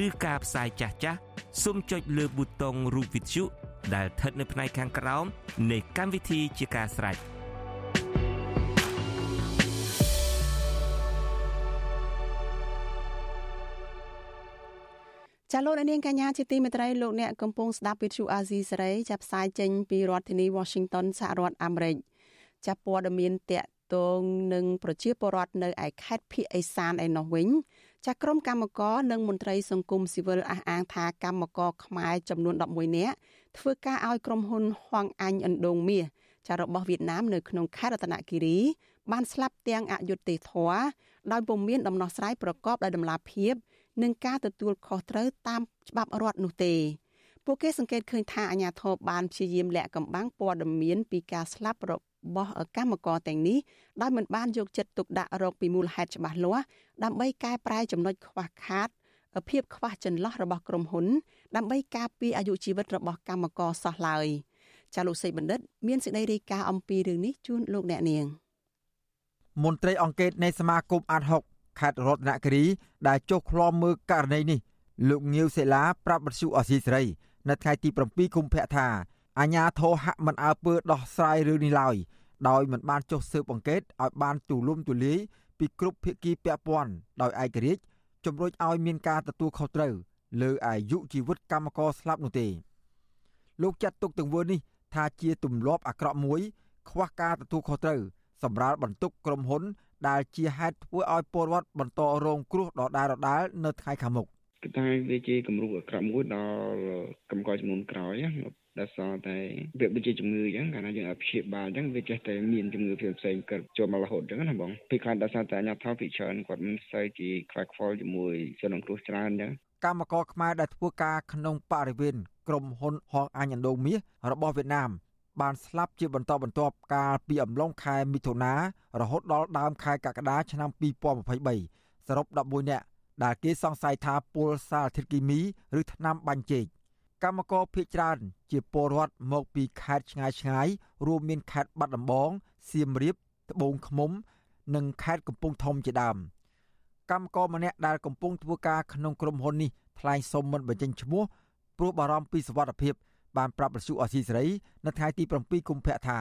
[0.05, 1.19] ឬការផ្សាយចាស់ចាស់
[1.63, 3.43] សូមចុចលើប៊ូតុងរូប Vithu
[3.93, 5.25] ដែលស្ថិតនៅផ្នែកខាងក្រោម
[5.71, 7.17] នៃកម្មវិធីជាការស្រេច។
[15.53, 21.95] ចាលោកនាងកញ្ញាជាទីមេត្រីលោកអ្នកកំពុងស្ដាប់វិទ្យុអាស៊ីសេរីចាប់ផ្សាយចេញពីរដ្ឋធានី Washington សហរដ្ឋអាមេរិក
[22.65, 23.65] ចាប់ព័ត៌មានតក
[23.95, 24.21] តង
[24.53, 27.47] នឹងប្រជាពលរដ្ឋនៅឯខេត្តភៀកអេសានឯណោះវិញ
[28.07, 33.15] ចាក្រុមកម្មករនិងមន្ត្រីសង្គមស៊ីវិលអះអាងថាកម្មករខ្មែរចំនួន11នាក់
[33.57, 36.05] ធ្វើការឲ្យក្រុមហ៊ុនហွងអញឥណ្ឌូងមាស
[36.47, 38.57] ចារបស់វៀតណាមនៅក្នុងខេត្តរតនគិរី
[39.11, 40.81] បានស្លាប់ទាំងអយុត្តិធម៌
[41.31, 43.53] ដោយពុំមានដំណោះស្រាយប្រកបដោយតម្លាភាព
[44.01, 46.73] និងការទទួលខុសត្រូវតាមច្បាប់រដ្ឋនោះទេ
[47.45, 51.79] ពួកគេសង្កេតឃើញថាអាញាធរបានព្យាយាមលាក់កំបាំងព័ត៌មានពីការស្លាប់
[52.27, 53.59] របស់កម្មករទាំងនេះ
[54.01, 56.63] ដោយមិនបានយកចិត្តទុកដាក់រកពីមូលហេតុច្បាស់លាស់
[57.03, 58.89] ដើម្បីកែប្រែចំណុចខ្វះខាត
[59.49, 61.05] ភាពខ្វះចន្លោះរបស់ក្រុមហ៊ុន
[61.55, 64.27] ដើម្បីការពារអាយុជីវិតរបស់កម្មករសោះឡើយ
[64.95, 68.25] ចាលោកសីបណ្ឌិត មានសេចក្តីរាយការណ៍អំពីរឿងនេះជូនលោកអ្នកនាង
[69.63, 71.43] មន្ត្រីអង្គការនៃសមាគមអាត់ហុក
[71.79, 72.63] ខេត្តរតនគិរី
[73.07, 74.59] ដែលចុះឃ្លាំមើលករណីនេះ
[75.09, 77.03] លោកងាវសេឡាប្រាប់បទសុអសីសេរី
[77.49, 78.87] នៅថ្ងៃទី7កុម្ភៈថា
[79.39, 81.95] អាញាធរហាក់មិនអើពើដោះស្រាយរឿងនេះឡើយ
[82.49, 85.19] ដោយមិនបានចុះស៊ើបអង្កេតឲ្យបានទូលំទូលាយ
[85.59, 87.81] ពីគ្រប់ភាគីពាក់ព័ន្ធដោយឯករាជ្យ
[88.25, 89.93] ជំរុញឲ្យមានការទទួលខុសត្រូវ
[90.41, 92.47] លើអាយុជីវិតកម្មករស្លាប់នោះទេ
[93.61, 94.59] លោកចាត់ទុកទង្វើនេះ
[94.93, 96.41] ថាជាទម្លាប់អាក្រក់មួយ
[96.89, 97.99] ខ្វះការទទួលខុសត្រូវ
[98.43, 99.63] សម្រាប់បន្ទុកក្រុមហ៊ុន
[100.07, 104.27] ដែលជាហេតុធ្វើឲ្យពលរដ្ឋបន្តរងគ្រោះដដែលដដែលនៅថ្ងៃខាងមុខ
[104.63, 106.79] គឺតែវាជាគំរូអាក្រក់មួយដល់
[107.31, 108.13] កម្មករចំនួនក្រោយ
[108.79, 109.37] ដែលសល់តែ
[109.79, 119.51] វាដូចជាជំងឺអញ្ចឹងកាលណាយើងឲ្យព្យាបាលអញ្ចឹងវាចេះតែមានជំងឺផ្សេងៗកើតចូលមករហូតអញ្ចឹងណាបងពីខ្លះដោយសារតែអាញាធិបតេយ្យច្រើនគាត់មិនសូវជាខ្វាយខ្វល់ជាមួយជនរងគ្រោះច្រើនអញ្ចឹង
[119.85, 122.15] កម្មករខ្មែរដែលធ្វើការក្នុងបរិវេណ
[122.47, 123.99] ក្រុមហ៊ុនហងអាញអណ្ដូងមាស
[124.31, 124.89] របស់វៀតណាម
[125.41, 128.53] បានស្លាប់ជាបន្តបន្ទាប់កាលពីអំឡុងខែមិថុនា
[129.01, 130.69] រហូតដល់ដើមខែកក្កដាឆ្នាំ
[131.39, 132.85] 2023សរុប11នាក់
[133.23, 135.39] ដែលគេសង្ស័យថាពុលសារធាតុគីមី
[135.79, 136.65] ឬថ្នាំបាញ់ចេក
[137.23, 138.17] កម្មករភៀសច្រើន
[138.51, 140.67] ជាពលរដ្ឋមកពីខេត្តឆ្ងាយឆ្ងាយ
[141.07, 142.29] រួមមានខេត្តបាត់ដំបង
[142.69, 143.15] សៀមរាប
[143.51, 144.11] ត្បូងឃ្មុំ
[144.75, 146.17] និងខេត្តកំពង់ធំជាដើម
[147.11, 149.69] កម្មករម្នាក់ដែលកំពុងធ្វើការក្នុងក្រុមហ៊ុននេះ
[149.99, 151.23] ថ្លែងសុំមិនបញ្ចេញឈ្មោះ
[151.77, 152.93] ព្រោះបារម្ភពីសុវត្ថិភាព
[153.37, 154.45] បានប្រាប់បទសុអសីសេរី
[154.85, 156.19] នៅថ្ងៃទី7កុម្ភៈថា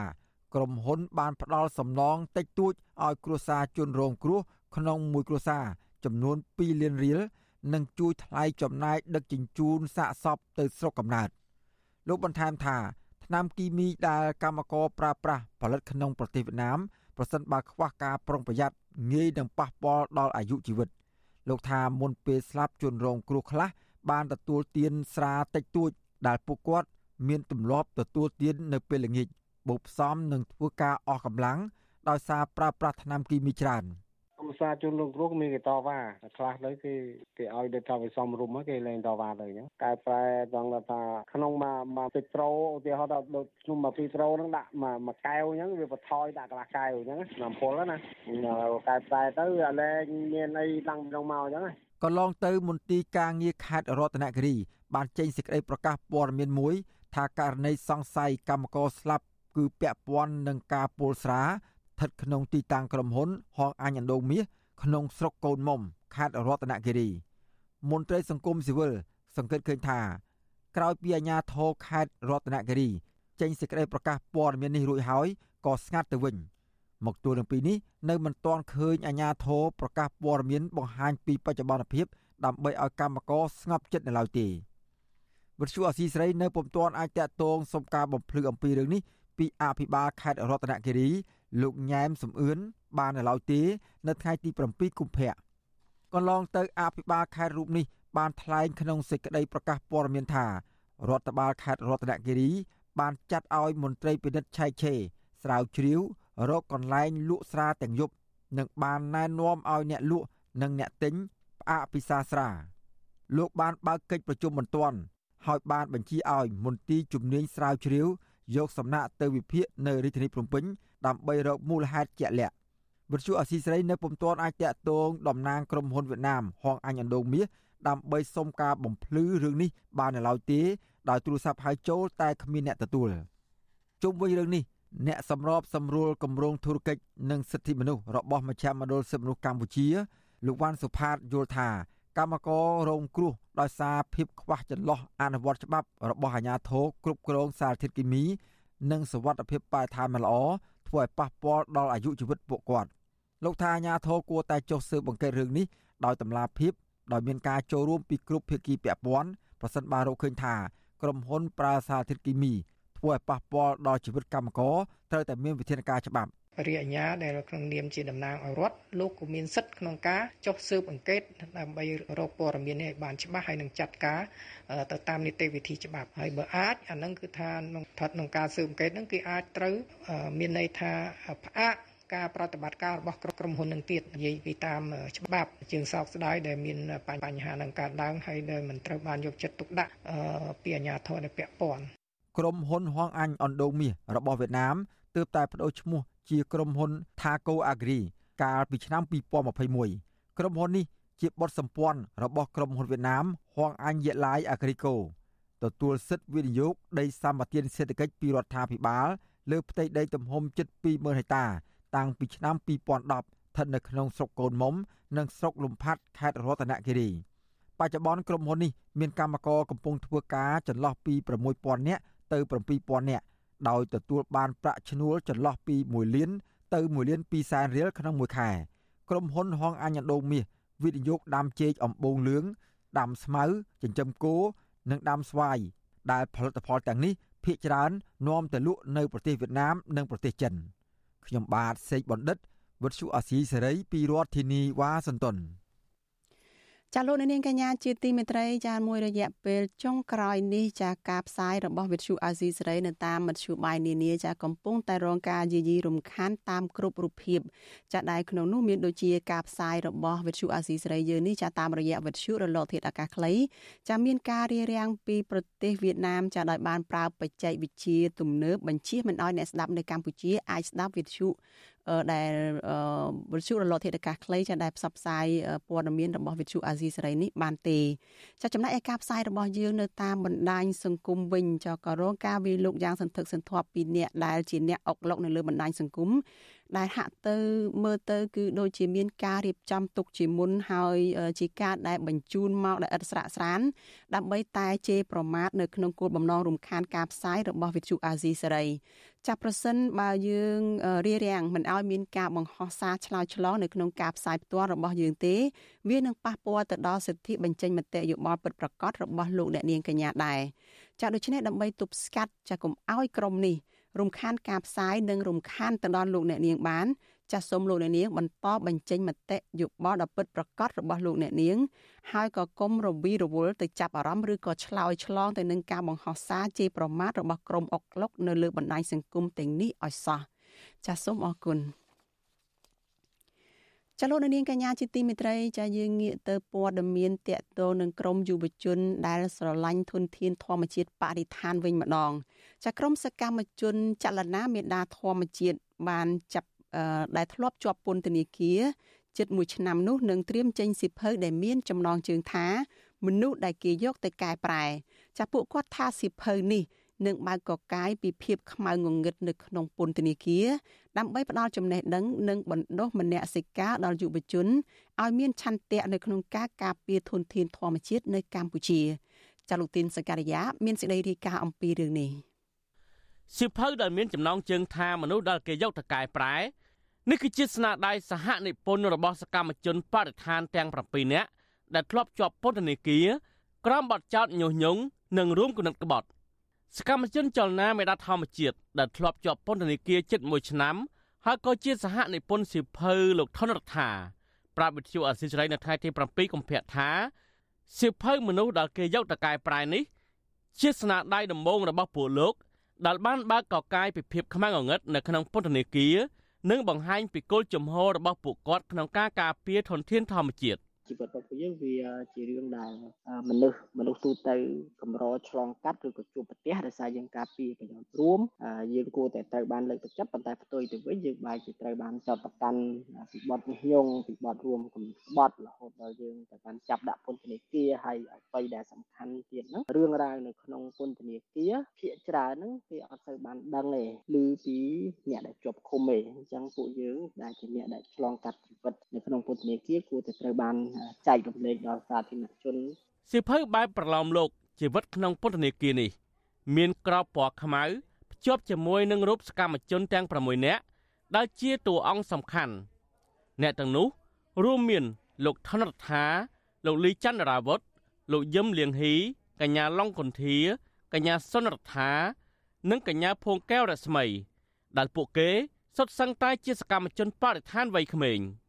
[0.55, 2.73] ក្រុមហ៊ុនបានផ្ដល់សំណងតិចតួច
[3.05, 4.41] ឲ្យគ្រួសារជនរងគ្រោះ
[4.77, 5.65] ក្នុងមួយគ្រួសារ
[6.05, 7.21] ចំនួន2លានរៀល
[7.75, 11.29] និងជួយថ្លៃចំណាយដឹកជញ្ជូនសាកសពទៅស្រុកកំណើត
[12.09, 12.77] លោកបន្ថែមថា
[13.25, 16.79] ថ្នាំគីមីដែលកម្មករប្រើប្រាស់ផលិតក្នុងប្រទេសវៀតណាម
[17.17, 18.77] ប្រសិនបើខ្វះការប្រុងប្រយ័ត្ន
[19.13, 20.89] ងាយនឹងប៉ះពាល់ដល់អាយុជីវិត
[21.49, 23.69] លោកថាមុនពេលស្លាប់ជនរងគ្រោះខ្លះ
[24.11, 25.91] បានទទួលទានស្រាតិចតួច
[26.27, 26.89] ដែលពួកគាត់
[27.29, 29.29] មានទម្លាប់ទទួលទាននៅពេលល្ងាច
[29.69, 31.59] បូកផ្សំនឹងធ្វើការអស់កម្លាំង
[32.09, 33.85] ដោយសារប្រើប្រាស់ថ្នាំគីមីច្រើន។
[34.51, 35.99] ឧស្សាហជនរងគ្រោះមានគេតវ៉ា
[36.37, 36.95] ខ្លះទៅគេ
[37.39, 40.23] គេឲ្យដូចថាវាសំរុំគេលែងតវ៉ាទៅអញ្ចឹងកែប្រែ
[40.53, 41.01] ត្រង់ថា
[41.33, 47.97] ក្នុងមួយមួយពីប្រូឧទាហរណ៍ដូចខ្ញុំមកពីប្រូហ្នឹងដាក់មួយមួយកែវអញ្ចឹងវាបន្ថយដាក់កន្លះកែវអញ្ចឹងឆ្នាំពលណា
[48.89, 51.65] កែប្រែទៅវាលែងមានអីតាំងពីក្នុងមកអញ្ចឹង
[52.05, 54.57] កន្លងទៅមន្ទីរការងារខេត្តរតនគិរី
[54.95, 56.75] បានចេញសេចក្តីប្រកាសព័ត៌មានមួយ
[57.15, 59.25] ថាករណីសង្ស័យកម្មករស្លាប់
[59.57, 63.29] គឺពាក់ព័ន្ធនឹងការពុលស្រាស្ថិតក្នុងទីតាំងក្រុមហ៊ុន
[63.59, 64.45] ហងអញអណ្ដូងមាស
[64.83, 65.81] ក្នុងស្រុកកូនមុំ
[66.15, 67.09] ខេត្តរតនគិរី
[67.91, 68.93] មន្ត្រីសង្គមស៊ីវិល
[69.37, 69.99] សង្កេតឃើញថា
[70.77, 72.89] ក្រោយពីអាជ្ញាធរខេត្តរតនគិរី
[73.41, 75.27] ចេញសេចក្តីប្រកាសព័ត៌មាននេះរួចហើយ
[75.67, 76.37] ក៏ស្ងាត់ទៅវិញ
[77.07, 77.77] មកទល់នឹងពេលនេះ
[78.11, 82.07] នៅមិនទាន់ឃើញអាជ្ញាធរប្រកាសព័ត៌មានបង្ហាញពីបច្ចុប្បន្នភាព
[82.45, 84.47] ដើម្បីឲ្យកម្មករស្ងប់ចិត្តនៅឡើយទេ
[85.61, 89.01] វិទ្យុអសីស្រីនៅពុំទាន់អាចតាក់ទងសុំការបំភ្លឺអំពីរឿងនេះ
[89.39, 91.09] ពីអភិបាលខេត្តរតនគិរី
[91.61, 92.59] លោកញ៉ែមសំអឿន
[92.99, 93.61] បាននៅឡើយទេ
[94.07, 94.59] នៅថ្ងៃទី7
[94.99, 95.33] កុម្ភៈ
[96.15, 97.85] កន្លងទៅអភិបាលខេត្តរូបនេះ
[98.19, 100.47] បានថ្លែងក្នុងសេចក្តីប្រកាសព័ត៌មានថា
[101.09, 102.51] រដ្ឋបាលខេត្តរតនគិរី
[103.01, 104.99] បានចាត់ឲ្យមន្ត្រីពិនិត្យឆែកឆេរ
[105.43, 106.01] ស្រាវជ្រាវ
[106.51, 108.15] រកកន្លែងលក់ស្រាទាំងយប់
[108.59, 110.27] និងបានណែនាំឲ្យអ្នកលក់
[110.63, 111.15] និងអ្នកទិញ
[111.61, 112.49] ផ្អាកពិសាស្រា
[113.37, 114.97] លោកបានបើកកិច្ចប្រជុំបន្ទាន់
[115.47, 118.07] ហើយបានបញ្ជាឲ្យមន្ទីរជំនាញស្រាវជ្រាវ
[118.57, 120.65] យកសំណាក់ទៅវិភាគនៅរាជធានីភ្នំពេញ
[121.07, 122.55] ដើម្បីរកមូលហេតុជាក់លាក់
[123.13, 127.47] វិទ្យុអស៊ីសេរីនៅពុំទាន់អាចតាក់ទងតំណាងក្រុមហ៊ុនវៀតណាមហងអញអណ្ដូងមាស
[127.89, 130.61] ដើម្បីសុំការបំភ្លឺរឿងនេះបាននៅឡើយទេ
[131.11, 133.09] ដោយទូរស័ព្ទហៅចូលតែគ្មានអ្នកទទួល
[134.03, 134.63] ជុំវិញរឿងនេះ
[135.07, 139.87] អ្នកសម្របសម្រួលគម្រោងធុរកិច្ចនិងសិទ្ធិមនុស្សរបស់មជ្ឈមណ្ឌលសិទ្ធិមនុស្សកម្ពុជា
[140.47, 141.69] លោកវ៉ាន់សុផាតយល់ថា
[142.19, 148.25] កម្មកររងគ្រោះដោយសារភាពខ្វះចន្លោះអនុវត្តច្បាប់របស់អាជ្ញាធរគ្រប់គ្រងសារធាតុគីមី
[148.91, 150.35] និងសវត្ថិភាពបរិស្ថានមិនល្អ
[150.89, 152.89] ធ្វើឲ្យប៉ះពាល់ដល់អាយុជីវិតពួកគាត់
[153.45, 155.67] លោកថាអាញាធរគួរតែចុះស៊ើបអង្កេតរឿងនេះ
[156.05, 156.73] ដោយតម្លាភាព
[157.13, 159.31] ដោយមានការចូលរួមពីគ្រប់ភាគីពាក់ព័ន្ធ
[159.61, 160.55] ប្រសិនបើរកឃើញថា
[161.03, 162.53] ក្រុមហ៊ុនប្រើសារធាតុគីមី
[162.99, 164.77] ធ្វើឲ្យប៉ះពាល់ដល់ជីវិតកម្មករ
[165.11, 166.31] ត្រូវតែមានវិធានការច្បាប់
[166.69, 171.23] រាជអាជ្ញាដែលក្នុងនាមជាតំណាងឲ្យរដ្ឋលោកក៏មានសិទ្ធិក្នុងការចុះស៊ើបអង្កេត
[171.59, 171.85] ដើម្បី
[172.19, 174.21] រកព័ត៌មាននេះឲ្យបានច្បាស់ហើយនឹងចាត់ការ
[174.93, 179.75] ទៅតាមនីតិវិធីច្បាប់ហើយបើអាចអានឹងគឺថាក្នុងស្ថិតក្នុងការស៊ើបអង្កេតនឹងគឺអាចត្រូវ
[180.39, 180.93] មានន័យថា
[181.45, 181.77] ផ្អាក
[182.15, 184.83] ការប្រតិបត្តិការរបស់ក្រុមហ៊ុននឹងទៀតនិយាយពីតាម
[185.19, 189.93] ច្បាប់ជាងសោកស្ដាយដែលមានបញ្ហានឹងកើតឡើងហើយដែលមិនត្រូវបានយកចិត្តទុកដាក់
[190.63, 191.83] ពីអាជ្ញាធរដែលពាក់ព័ន្ធ
[192.39, 194.77] ក្រុមហ៊ុនហងអញអណ្ដូងមាសរបស់វៀតណាម
[195.17, 196.01] ទើបតែបដូរឈ្មោះ
[196.31, 198.01] ជាក្រុមហ៊ុន Thaco Agri
[198.43, 199.03] កាលពីឆ្នាំ
[199.71, 200.85] 2021ក្រុមហ៊ុននេះ
[201.21, 203.25] ជាបុតសម្ព័ន្ធរបស់ក្រុមហ៊ុនវៀតណាម
[203.57, 204.95] ហងអញយេឡាយ Agrico
[205.63, 209.09] ទទួលសិទ្ធិវិនិយោគដីសម្បត្តិសេដ្ឋកិច្ចពីរដ្ឋាភិបាល
[209.51, 211.45] លើផ្ទៃដីទំហំជិត20000ហិកតា
[211.97, 214.75] តាំងពីឆ្នាំ2010ស្ថិតនៅក្នុងស្រុកកូនមុំ
[215.17, 217.09] និងស្រុកលំផាត់ខេត្តរតនគិរី
[217.79, 221.15] បច្ចុប្បន្នក្រុមហ៊ុននេះមានកម្មករកំពុងធ្វើការចន្លោះពី
[221.51, 222.03] 6000នាក់
[222.33, 222.39] ទៅ
[222.75, 223.25] 7000នាក់
[223.69, 226.31] ដោយទទួលបានប្រាក់ឈ្នួលចន្លោះពី1លាន
[226.75, 228.51] ទៅ1លាន2សែនរៀលក្នុងមួយខែ
[229.09, 230.45] ក្រុមហ៊ុនហងអញ្ញដូងមាស
[230.85, 232.45] វិនិយោគដាំចេកអំបូងលឿង
[232.99, 233.45] ដាំស្មៅ
[233.83, 234.37] ចិញ្ចឹមគោ
[234.91, 235.59] និងដាំស្វាយ
[236.13, 237.13] ដែលផលិតផលទាំងនេះ
[237.45, 237.91] ភ ieck ច្រើន
[238.29, 240.55] នាំទៅលក់នៅប្រទេសវៀតណាមនិងប្រទេសចិន
[241.27, 242.39] ខ្ញុំបាទសេកបណ្ឌិត
[242.83, 245.37] វុទ្ធុអាស៊ីសេរីពីរដ្ឋធានីវ៉ាស៊ីនតោន
[246.95, 257.41] ចាលោកនាងកញ្ញាជាទីមេត្រីចាមួយរយៈពេលចុងក្រោយនេះចាការផ្សាយរបស់វិទ្យុអាស៊ីសេរីនៅតាមមធ្យោបាយនានាចាកំពុងតែរងការយាយីរំខានតាមគ្រប់រូបភាព
[257.93, 263.33] ចាដែលក្នុងនោះមានដូចជាការផ្សាយរបស់វិទ្យុអាស៊ីសេរីយើងនេះចាតាមរយៈវិទ្យុរលកធាតុអាកាសខ្លី
[263.89, 271.29] ចាមានការរារាំងពីប្រទេសវៀតណាមចាដោយបានប្រើបច្ចេកវិទ្យាទំនើបបញ្ជាមិនឲ្យអ្នកស្ដាប់នៅកម្ពុជាអាចស្ដាប់វិទ្យុ
[272.13, 272.31] ដែល
[273.33, 275.27] វិទ្យុរលកធាតុអាកាសខ្លីចាដែលផ្សព្វផ្សាយ
[275.69, 277.79] ព័ត៌មានរបស់វិទ្យុអាស៊ីសេរីនេះបានទេ
[278.43, 286.11] ចាចំណែកឯការផ្សាយរបស់យើងនៅតាមបណ្ដាញសង្គមវិញចាក៏រងការវាយលុកយ៉ាងសន្ធឹកសន្ធាប់ពីអ្នកដែលជាអ្នកអុកឡុកនៅលើបណ្ដាញសង្គម
[286.79, 287.37] ដែលហាក់ទៅ
[287.85, 290.99] មើលទៅ គឺដូចជាមានការរៀបចំទុកជាមុនហើយ
[291.41, 293.61] ជាការដែលបញ្ជូនមកដែលឥតស្រាកស្រាន
[294.15, 298.67] ដើម្បីតែជេរប្រមាថនៅក្នុងគោលបំណងរំខានការផ្សាយរបស់វិទ្យុអាស៊ីសេរី
[299.27, 300.61] ចាប់ប្រសិនបើយើង
[301.07, 305.37] រៀបរៀងមិនឲ្យមានការបង្ហោះសារឆ្លោយឆ្លងនៅក្នុងការផ្សាយផ្ទាល់របស់យើងទេ
[305.91, 310.41] វានឹងប៉ះពាល់ទៅដល់សិទ្ធិបញ្ចេញមតិយោបល់ពិតប្រាកដរបស់លោកអ្នកនាងកញ្ញាដែរ
[311.01, 313.57] ចាដូច្នេះដើម្បីទប់ស្កាត់ចាកុំឲ្យក្រុមនេះ
[313.99, 316.87] រំខានការផ្សាយនិងរំខានទៅដល់លោកអ្នកនាងបាន
[317.33, 321.57] ចាសសូមលោកអ្នកនាងបន្តបញ្ចេញមតិយោបល់ដ៏ពិតប្រាកដរបស់លោកអ្នកនាង
[322.13, 330.21] ហើយក៏គុំរវីរវល់ទៅចាប់អារម្មណ៍ឬក៏ឆ្លោយឆ្លងទៅនឹងការបង្ហោះសារជេរប្រមាថរបស់ក្រុមអុកឡុកនៅលើបណ្ដាញសង្គមទាំងនេះឲ្យសោះ
[330.87, 331.59] ចាសសូមអរគុណ
[334.01, 342.13] ចលនានាងកញ្ញាជាទីមេត្រីចាយើងងាកទៅព័ត៌មានតកតនឹងក្រមយុវជន ដែលស្រឡាញ់ធនធានធម្មជាតិបរិស្ថានវិញម្ដង
[342.65, 345.59] ចាក្រមសកម្មជនចលនាមេដាធម្មជាតិ
[345.89, 346.49] បានចាប់
[347.17, 348.61] ដែលធ្លាប់ជាប់ពន្ធនាគារ
[349.19, 352.47] ជិត1ឆ្នាំនោះនឹងត្រៀមចេញសិភៅដែលមានចំណងជើងថា
[353.07, 354.65] មនុស្សដែលគេយកទៅកែប្រែ
[355.19, 356.63] ចាពួកគាត់ថាសិភៅនេះ
[357.07, 360.47] នឹងបើកកកាយពីភាពខ្មៅងងឹតនៅក្នុងពន្ធនាគារ
[360.99, 364.47] ដើម្បីផ្ដល់ចំណេះដឹងនិងបណ្ដុះមនសិការដល់យុវជន
[365.01, 368.81] ឲ្យមានឆន្ទៈនៅក្នុងការការពារធនធានធម្មជាតិនៅកម្ពុជា
[369.51, 372.30] ចាលូទីនសការីយ៉ាមានសេចក្តីរាយការណ៍អំពីរឿងនេះ
[373.39, 376.35] សិភៅដែលមានចំណងជើងថាមនុស្សដែលគេយកទៅកែប្រែ
[377.11, 381.29] នេះគឺជាស្នាដៃសហនិពន្ធរបស់សកម្មជនបរិស្ថានទាំង7នាក់
[381.75, 383.07] ដែលធ្លាប់ជាប់ពន្ធនាគារ
[383.67, 384.81] ក្រោមបទចោទញុះញង់
[385.19, 386.07] និងរួមគំនិតក្បត់
[386.77, 390.77] សកម្មជនចលនាមេដាធម្មជាតិដែលធ្លាប់ជាប់ពន្ធនាគារជិត1ឆ្នាំ
[391.27, 393.89] ហើយក៏ជាសហនិពន្ធសិភៅលោកថនរដ្ឋា
[394.57, 396.89] ប្រាប់វិទ្យុអសិរ័យនៅថ្ងៃទី7កុម្ភៈថា
[397.79, 399.83] សិភៅមនុស្សដែលគេយកតកែប្រែនេះ
[400.61, 402.35] ជាស្នាដៃដំបូងរបស់ពួកលោក
[402.87, 405.97] ដែលបានបើកកកាយពីភាពខ្មាំងងងឹតនៅក្នុងពន្ធនាគារ
[406.51, 410.61] និងបង្ហាញពីគោលជំហររបស់ពួកគាត់ក្នុងការការពារធនធានធម្មជាតិ
[410.91, 411.77] ជីវិតរបស់ពួកយើងវា
[412.15, 412.73] ជារឿងដែល
[413.31, 414.35] មនុស្សមនុស្សទូទៅ
[414.81, 418.21] កម្រឆ្លងកាត់ឬក៏ជួបប្រទះដោយសារយើងការពារប្រយោជន៍រួម
[418.75, 422.61] យើងគួរតែត្រូវបានលើកទឹកចិត្តប៉ុន្តែផ្ទុយទៅវិញយើងបែរជាត្រូវបានចោទប្រកាន់
[423.13, 424.85] ពីបទញុះញង់ពីបទរួមកំ
[425.17, 433.85] បត់រហូតដល់យើងទៅបានចាប់ដាក់ពន្ធនាគារហើយអ្វីដែលសំខាន់ទៀតហ្នឹងរឿងរ៉ាវនៅក្នុងពន្ធនាគារភាគច្រើនហ្នឹងគេអត់ទៅបានដឹងទេ
[434.23, 434.59] ឬពី
[435.11, 440.57] អ្នកដែលជាប់ឃុំទេអញ្ចឹងពួកយើងដែលជាអ្នកដែលឆ្លងកាត់ជីវិតនៅក្នុងពន្ធនាគារគួរតែត្រូវបាន
[441.07, 442.57] ចែករំលែកដល់សាធារណជន
[443.11, 445.91] សៀវភៅបែបប្រឡោមលោកជីវិតក្នុងពន្ធនាគារនេះ
[446.57, 447.63] មានក្របពណ៌ខ្មៅ
[448.13, 450.63] ភ្ជាប់ជាមួយនឹងរូបសកម្មជនទាំង6នាក់
[451.17, 452.55] ដែលជាតួអង្គសំខាន់
[453.43, 453.87] អ្នកទាំងនោះ
[454.45, 454.85] រួមមាន
[455.25, 456.05] លោកថនរដ្ឋា
[456.67, 457.61] លោកលីច័ន្ទរាវុធ
[458.13, 458.95] លោកយឹមលៀងហ៊ី
[459.41, 460.37] កញ្ញាឡុងកុនធា
[460.93, 461.91] កញ្ញាសុនរដ្ឋា
[462.71, 464.05] និងកញ្ញាភួងកែវរស្មី
[464.77, 465.31] ដែលពួកគេ
[465.77, 468.21] សុទ្ធសឹងតែជាសកម្មជនបរិស្ថានវ័យក្មេង។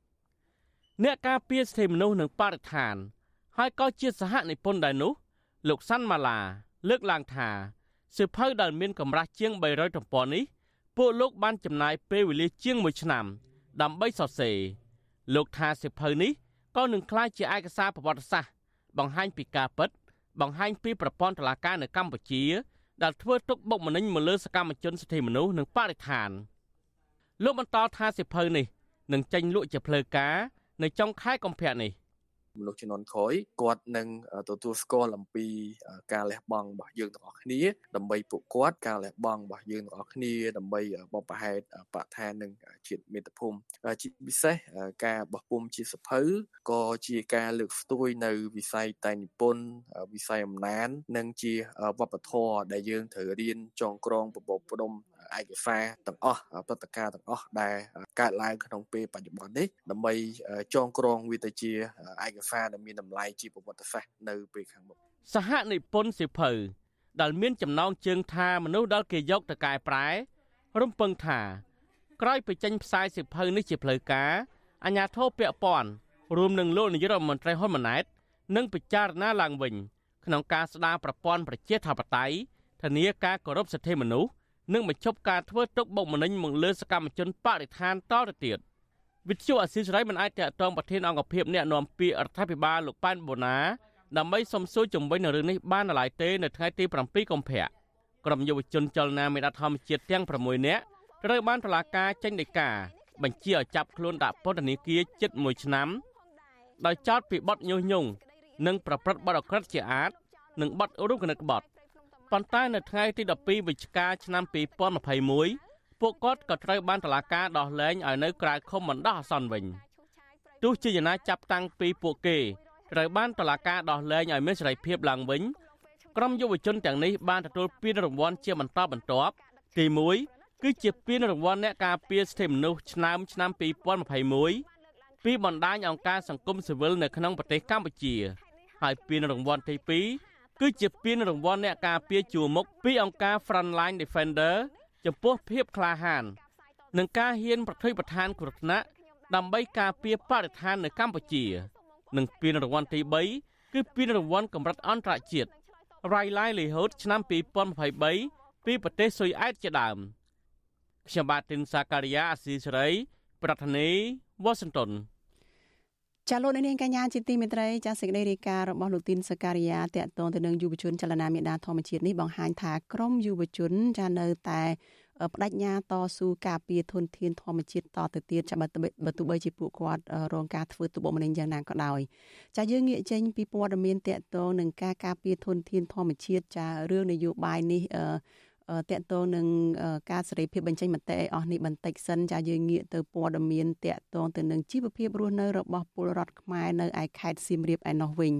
[1.03, 2.95] អ្នកការពារសិទ្ធិមនុស្សនិងបរិស្ថាន
[3.57, 5.11] ហើយក៏ជាសហនិពន្ធដែរនោះ
[5.69, 6.39] លោកសាន់ម៉ាឡា
[6.89, 7.49] លើកឡើងថា
[8.17, 10.43] សិភៅដែលមានកម្រាស់ជាង300ទំព័រនេះ
[10.97, 13.25] ពួកលោកបានចំណាយពេលវេលាជាង1ឆ្នាំ
[13.81, 14.57] ដើម្បីសរសេរ
[15.35, 16.31] លោកថាសិភៅនេះ
[16.75, 18.51] ក៏នឹងក្លាយជាឯកសារប្រវត្តិសាស្ត្រ
[18.97, 19.89] បង្ហាញពីការពិត
[20.41, 22.43] បង្ហាញពីប្រព័ន្ធតុលាការនៅកម្ពុជា
[23.03, 26.29] ដែលធ្វើទុកបុកម្នេញមកលើសកម្មជនសិទ្ធិមនុស្សនិងបរិស្ថាន
[27.43, 28.65] លោកបន្តថាសិភៅនេះ
[29.13, 30.35] នឹងចេញលក់ជាផ្លូវការ
[30.83, 31.91] នៅចុងខែកុម្ភៈនេះ
[32.59, 34.07] មនុស្សជំនាន់ក្រោយគាត់នឹង
[34.49, 35.47] ទទួលស្គាល់អំពី
[36.13, 37.61] ការលះបង់របស់យើងទាំងអស់គ្នា
[37.95, 40.81] ដើម្បីពួកគាត់ការលះបង់របស់យើងទាំងអស់គ្នាដើម្បី
[41.13, 41.59] បបផែត
[41.95, 42.51] បឋាននិង
[42.87, 43.57] ជាតិមាតុភូមិ
[44.01, 44.55] ជាពិសេស
[45.05, 46.21] ការបោះពុំជាសភៅ
[46.71, 49.63] ក៏ជាការលើកស្ទួយនៅវិស័យតែនិពន្ធ
[50.13, 51.53] វិស័យអំណាន និងជា
[51.99, 54.91] វប្បធម៌ដែលយើងត្រូវរៀនចងក្រងប្រព័ន្ធផ្ដុំ
[55.39, 57.75] ឯកសារទាំងអស់ព្រឹត្តិការណ៍ទាំងអស់ដែល
[58.19, 60.13] កើតឡើងក្នុងពេលបច្ចុប្បន្ននេះដើម្បី
[60.75, 61.71] ចងក្រងវាទៅជា
[62.25, 64.97] ឯកសារដែលមានតម្លៃជាប្រវត្តិសាស្ត្រនៅពេលខាងមុខ
[65.33, 66.51] សហនិពន្ធសិភៅ
[67.21, 70.07] ដែលមានចំណងជើងថាមនុស្សដែលគេយកទៅកែប្រែ
[70.81, 71.39] រំពឹងថា
[72.21, 74.31] ក្រោយពីចេញផ្សាយសិភៅនេះជាផ្លូវការ
[74.85, 75.89] អាជ្ញាធរពាក់ព័ន្ធ
[76.37, 78.03] រួមនឹងលោកនាយករដ្ឋមន្ត្រីហ៊ុនម៉ាណែត
[78.55, 79.73] នឹងពិចារណាឡើងវិញ
[80.25, 82.35] ក្នុងការស្ដារប្រព័ន្ធប្រជាធិបតេយ្យ
[82.81, 84.29] ធានាការគោរពសិទ្ធិមនុស្ស
[84.73, 88.57] និងបញ្ឈប់ការធ្វើទុកបុកម្នេញមកលើសកម្មជនបរិស្ថានតទៅទៀត
[89.29, 93.57] វិទ្យុអស៊ីសេរីមិនអាចតតងប្រធានអង្គភិបអ្នកណែនាំពាក្យរដ្ឋាភិបាលលោកប៉ែនបូណា
[94.17, 97.65] ដើម្បីសំសួរជំវិញនឹងរឿងនេះបាននៅឡើយទេនៅថ្ងៃទី7កុម្ភៈ
[98.25, 100.83] ក្រុមយុវជនចលនាមេដាធម្មជាតិទាំង6នាក់
[101.25, 102.69] ត្រូវបានតុលាការចេញដីកា
[103.23, 105.87] បញ្ជាឲ្យចាប់ខ្លួនដាក់ពន្ធនាគារជិត1ឆ្នាំ
[106.85, 108.09] ដោយចោទពីបទញុះញង់
[108.65, 110.11] និងប្រព្រឹត្តបទអក្រិតជាអាត
[110.61, 111.65] និងបទរួមគណិតក្បត់
[112.31, 114.43] ប៉ុន្តែនៅថ្ងៃទី12វិច្ឆិកាឆ្នាំ
[115.41, 119.65] 2021ពួកគាត់ក៏ត្រូវបានតុលាការដោះលែងឲ្យនៅក្រៅឃុំបណ្ដោះអាសន្នវិញ
[120.63, 122.37] ទោះជាយ៉ាងណាចាប់តាំងពីពួកគេ
[122.91, 125.41] ត្រូវបានតុលាការដោះលែងឲ្យមានសេរីភាពឡើងវិញ
[126.17, 129.33] ក្រុមយុវជនទាំងនេះបានទទួលពានរង្វាន់ជាបន្តបន្ទាប់
[129.77, 129.85] ទី
[130.23, 133.49] 1គឺជាពានរង្វាន់អ្នកការពារសិទ្ធិមនុស្សឆ្នាំឆ្នាំ
[134.37, 138.15] 2021ពីបណ្ដាញអង្គការសង្គមស៊ីវិលនៅក្នុងប្រទេសកម្ពុជា
[138.81, 140.30] ហើយពានរង្វាន់ទី2
[140.63, 144.55] គឺជាពានរង្វាន់អ្នកការពារជួរមុខពីអង្គការ Frontline Defender
[145.05, 146.23] ចំពោះភាពក្លាហាន
[146.97, 148.85] និងការហ៊ានប្រថុយប្រឋានគ្រោះថ្នាក់
[149.35, 151.45] ដើម្បីការពារបរិស្ថាននៅកម្ពុជា
[152.17, 152.99] និងពានរង្វាន់ទី
[153.37, 155.49] 3គឺពានរង្វាន់កម្រិតអន្តរជាតិ
[156.13, 157.21] Rai Livelihood ឆ្នាំ
[157.97, 159.97] 2023ពីប្រទេសស៊ុយអែតជាដើម
[161.07, 162.87] ខ្ញុំបាទទីនសាការីយ៉ាអស៊ីសេរី
[163.43, 163.89] ប្រធានី
[164.43, 164.89] វ៉ាស៊ីនតោន
[166.29, 174.63] ចាលោកនាងកញ្ញាជាទីមេត្រីចាសេចក្តីរាយការណ៍របស់លោកទីនសការីយ៉ាតកតងទៅនឹងយុវជនចលនាមេដាធម្មជាតិនេះបង្ហាញថាក្រមយុវជនចានៅតែ
[175.31, 180.03] បដិញ្ញាតស៊ូការពារធនធានធម្មជាតិតទៅទៀតចាំបើទោះបីជាពួកគាត់
[180.33, 181.99] រងការធ្វើទុកបុកម្នេញយ៉ាងណាក៏ដោយ
[182.57, 187.81] ចាយើងងាកចេញពីព័ត៌មានតកតងនឹងការការពារធនធានធម្មជាតិចារឿងនយោបាយនេះ
[188.91, 189.47] តកតងនឹង
[190.11, 198.33] ការសេរីភាពបញ្ចេញមតិឲ្យអស់នេះបន្តិចសិនចាយើងងាកទៅព័ត៌មានតកតងទៅនឹងជីវភាពរស់នៅរបស់ពលរដ្ឋខ្មែរនៅឯខេត្តសៀមរាបឯណោះវិញ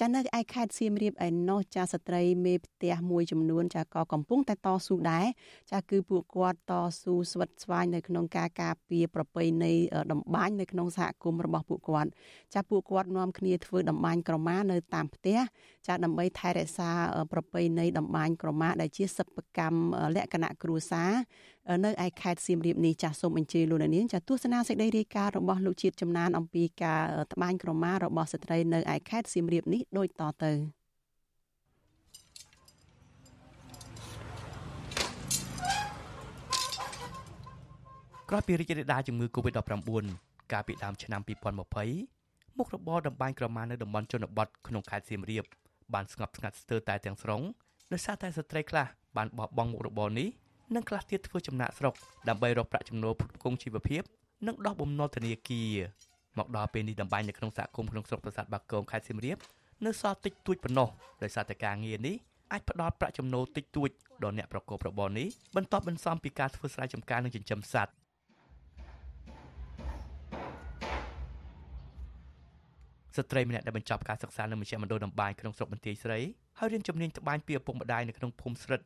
[0.00, 5.26] ចានៅឯខេត្តសៀមរាបឯណោះចាស្ត្រីមេផ្ទះមួយចំនួនចាក៏កំពុងតែតស៊ូដែរ
[5.72, 6.72] ចាគឺពួកគាត់ត
[7.02, 9.72] ស៊ូស្វិតស្វាញនៅក្នុងការការពារប្រពៃណី
[10.12, 12.10] តម្បាញនៅក្នុងសហគមន៍របស់ពួកគាត់
[12.54, 15.38] ចាពួកគាត់នាំគ្នាធ្វើតម្បាញក្រមានៅតាមផ្ទះ
[15.86, 16.90] ចាដើម្បីថែរក្សា
[17.32, 19.65] ប្រពៃណីតម្បាញក្រមាដែលជាសិប្បកម្ម
[20.16, 21.12] លក្ខណៈគ្រួសារ
[21.84, 27.02] នៅឯខេត្តសៀមរាបនេះចាស់សូមអញ្ជើញលោកនាងចាទស្សនាសេចក្តីរាយការណ៍របស់លោកជាតិចំណានអំពីការ
[27.32, 30.52] ត្បាញក្រមារបស់ស្ត្រីនៅឯខេត្តសៀមរាបនេះដូចតទៅ
[38.30, 40.04] ក្រោយពីរីករាលដាលជំងឺ Covid-19
[40.52, 45.44] កាលពីដើមឆ្នាំ2020មុខរបរតម្បាញក្រមានៅតំបន់ជនបទក្នុងខេត្តសៀមរាប
[45.94, 47.40] បានស្ងប់ស្ងាត់ស្ទើរតែទាំងស្រុង
[47.92, 48.86] ដោយសារតែស្ត្រីខ្លះ
[49.16, 50.28] បានបោះបង់មុខរបរនេះ
[50.74, 51.94] និងខ្លះទៀតធ្វើចំណាក់ស្រុក
[52.28, 54.02] ដើម្បីរកប្រាក់ចំណូលផ្គត់ផ្គង់ជីវភាព
[54.46, 55.72] និងដោះបំណុលធនាគារ
[56.38, 59.36] មកដល់ពេលនេះតម្បាញនៅក្នុងសហគមន៍ក្នុងស្រុកប្រាសាទបាគងខេត្តសៀមរាប
[59.86, 60.88] នៅសល់តិចតួចប៉ុណ្ណោះ
[61.22, 62.16] ដោយសារតែការងារនេះ
[62.52, 63.90] អាចផ្ដល់ប្រាក់ចំណូលតិចតួច
[64.22, 67.92] ដល់អ្នកប្រកបរបរនេះបន្ទាប់បន្សំពីការធ្វើស្រែចម្ការនិងចិញ្ចឹមសត្វ
[73.16, 76.18] ស្ត្រីម្នាក់ដែលបញ្ចប់ការសិក្សានៅមជ្ឈមណ្ឌលតម្បាញក្នុងស្រុកបន្ទាយស្រី
[76.58, 78.80] ហើយរៀនជំនាញត្បាញពីឪពុកម្ដាយនៅក្នុងភូមិស្រិត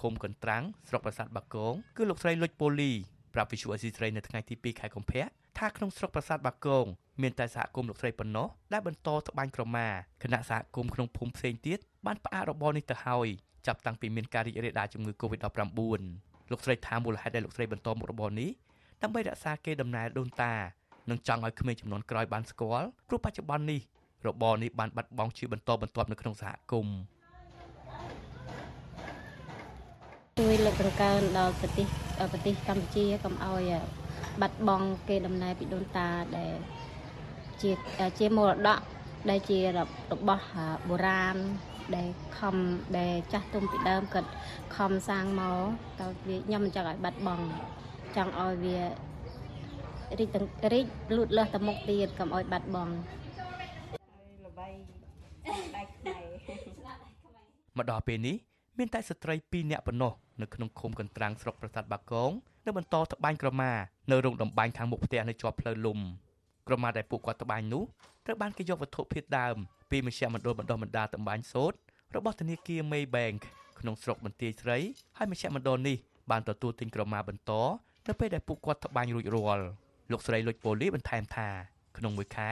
[0.00, 2.92] ឃុំកន្ត្រាំងស្រុកប្រាសាទបាគងគឺលោកស្រីលុចពូលី
[3.34, 5.24] ប្រាប់វិសុអេស៊ីស្រីនៅថ្ងៃទី2ខែកុម្ភៈ
[5.58, 6.86] ថាក្នុងស្រុកប្រាសាទបាគង
[7.22, 9.88] មានតែសហគមន៍លោកស្រីប៉ុណ្ណោះដែលបន្តត្បាញក្រមា
[10.22, 13.28] គណៈសហគមន៍ក្នុងភូមិផ្សេងទៀតបានផ្អាករបរនេះទៅហើយ
[13.66, 16.00] ចាប់តាំងពីមានការរីករាលដាលជំងឺ Covid-19
[16.50, 18.50] លោកស្រីថាមូលហេតុដែលលោកស្រីបន្តមុខរបរនេះ
[19.02, 20.54] ដើម្បីរក្សាកេរដំណែលដូនតា
[21.10, 23.80] និងចង់ឲ្យក្មេងចំនួនក្រោយបានស្គាល់ព្រោះបច្ចុប្បន្ននេះ
[24.26, 26.96] របរនេះបានបាត់បង់ជាបន្តបន្ទាប់នៅក្នុងសហគមន៍
[30.42, 31.86] ជួយលើកដង្កើងដល់ប្រទេស
[32.32, 33.72] ប្រទេសកម្ពុជាកុំឲ្យ
[34.40, 36.52] បាត់បង់គេដំណើរពីដូនតាដែល
[37.62, 37.70] ជា
[38.18, 38.80] ជាមរតក
[39.30, 39.80] ដែលជារ
[40.28, 40.46] បស់
[40.88, 41.36] បុរាណ
[41.96, 42.56] ដែលខំ
[42.98, 44.30] ដែលចាស់ទុំពីដើមគាត់
[44.76, 45.60] ខំសាងមក
[46.00, 47.44] តើវាខ្ញុំមិនចង់ឲ្យបាត់បង់
[48.16, 48.78] ចង់ឲ្យវា
[50.18, 50.36] រីក
[50.72, 50.86] រីក
[51.16, 52.92] លូតលាស់ទៅមុខទៀតកុំឲ្យបាត់បង់
[54.44, 54.68] ល្បី
[55.76, 56.96] ដៃខ្មែរ
[57.78, 60.12] មកដល់ពេលនេះ មានតែស្ត្រី2នាក់ប៉ុណ្ណោះ
[60.42, 62.30] នៅក្នុងឃុំកន្ត្រាំងស្រុកប្រាសាទបាគង
[62.66, 63.72] នៅបន្តត្បាញក្រមា
[64.10, 65.98] នៅរោងតម្បាញខាងមុខផ្ទះនៅជាប់ផ្លូវលំ
[66.68, 67.84] ក្រមាដែលពួកគាត់ត្បាញនោះ
[68.26, 69.56] ត្រូវបានគេយកវត្ថុធាតុដើម
[69.90, 71.76] ពីមជ្ឈមណ្ឌលបណ្ដុះបណ្ដាលតម្បាញសូត្រ
[72.16, 73.40] របស់ធនាគារ Maybank
[73.80, 74.78] ក្នុងស្រុកបន្ទាយស្រី
[75.16, 75.96] ហើយមជ្ឈមណ្ឌលនេះ
[76.30, 77.52] បានទទួលទិញក្រមាបន្ត
[78.08, 79.64] នៅពេលដែលពួកគាត់ត្បាញរួចរាល់
[80.10, 81.48] លោកស្រីលុចប៉ូលីបន្ថែមថា
[81.96, 82.50] ក្នុងមួយខែ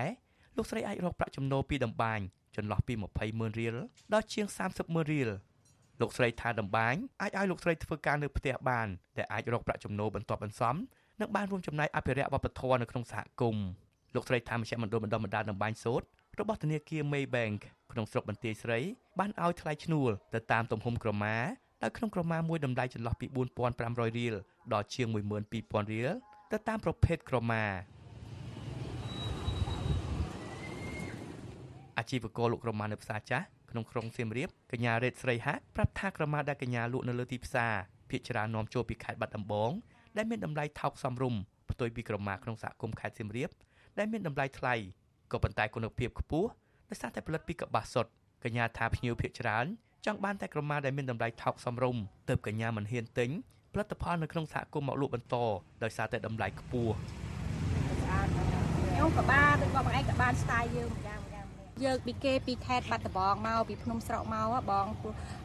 [0.56, 2.20] លោកស្រីអាចរកប្រាក់ចំណូលពីតម្បាញ
[2.56, 3.76] ចន្លោះពី20ម៉ឺនរៀល
[4.12, 5.30] ដល់ជាង30ម៉ឺនរៀល
[6.00, 10.76] លោកស្រីថាដំបាញអាចឲ្យលោកស្រីធ្វើការនៅផ្ទះបានដែលអាចរកប្រាក់ចំណូលបន្ទាប់បន្សំ
[11.20, 13.66] និងបានរួមចំណែកអភិរក្សវប្បធម៌នៅក្នុងសហគមន៍
[14.14, 16.06] លោកស្រីថាមជ្ឈមណ្ឌលបណ្ដុះបណ្ដាលដំបាញសូត្រ
[16.40, 17.60] របស់ធនាគារ Maybank
[17.92, 18.78] ក្នុងស្រុកបន្ទាយស្រី
[19.18, 21.36] បានឲ្យថ្លៃឈ្នួលទៅតាមទំហំក្រមា
[21.82, 23.26] ដោយក្នុងក្រមាមួយតម្លៃចន្លោះពី
[23.72, 24.34] 4500រៀល
[24.72, 26.10] ដល់ជាង12000រៀល
[26.52, 27.64] ទៅតាមប្រភេទក្រមា
[31.98, 37.74] អាជីវករលក់ក្រមានៅផ្សារចាស់ ក្នុងក្រុងសៀមរាបកញ្ញារ៉េតស្រីហាក់ប្រាប់ថាក្រមាដែលកញ្ញាលក់នៅលើទីផ្សារ
[38.10, 39.70] ភាគច្រើននាំចូលពីខេត្តបាត់ដំបង
[40.16, 41.40] ដែលមានតម្លៃថោកសមរម្យ
[41.70, 43.50] ផ្ទុយពីក្រមាក្នុងសហគមន៍ខេត្តសៀមរាប
[43.98, 44.74] ដែលមានតម្លៃថ្លៃ
[45.32, 46.48] ក៏ប៉ុន្តែគុណភាពខ្ពស់
[46.88, 48.10] ដោយសារតែផលិតពីកប្បាសសុទ្ធ
[48.44, 49.66] កញ្ញាថាភ្ញៀវភាគច្រើន
[50.06, 53.30] ចង់បានតែក្រមាដែលមានតម្លៃថោកសមរម្យទើបកញ្ញាមិនហ៊ានទិញ
[53.72, 55.36] ផលិតផលនៅក្នុងសហគមន៍មកលក់បន្ត
[55.82, 56.94] ដោយសារតែតម្លៃខ្ពស់
[58.90, 61.19] ខ្ញុំក៏បានដូចបងឯងក៏បានស្ទាយយើងម្យ៉ាង
[61.84, 64.86] យើងពីគេពីខេត្តបាត់ដំបងមកពីភ្នំស្រកមកបង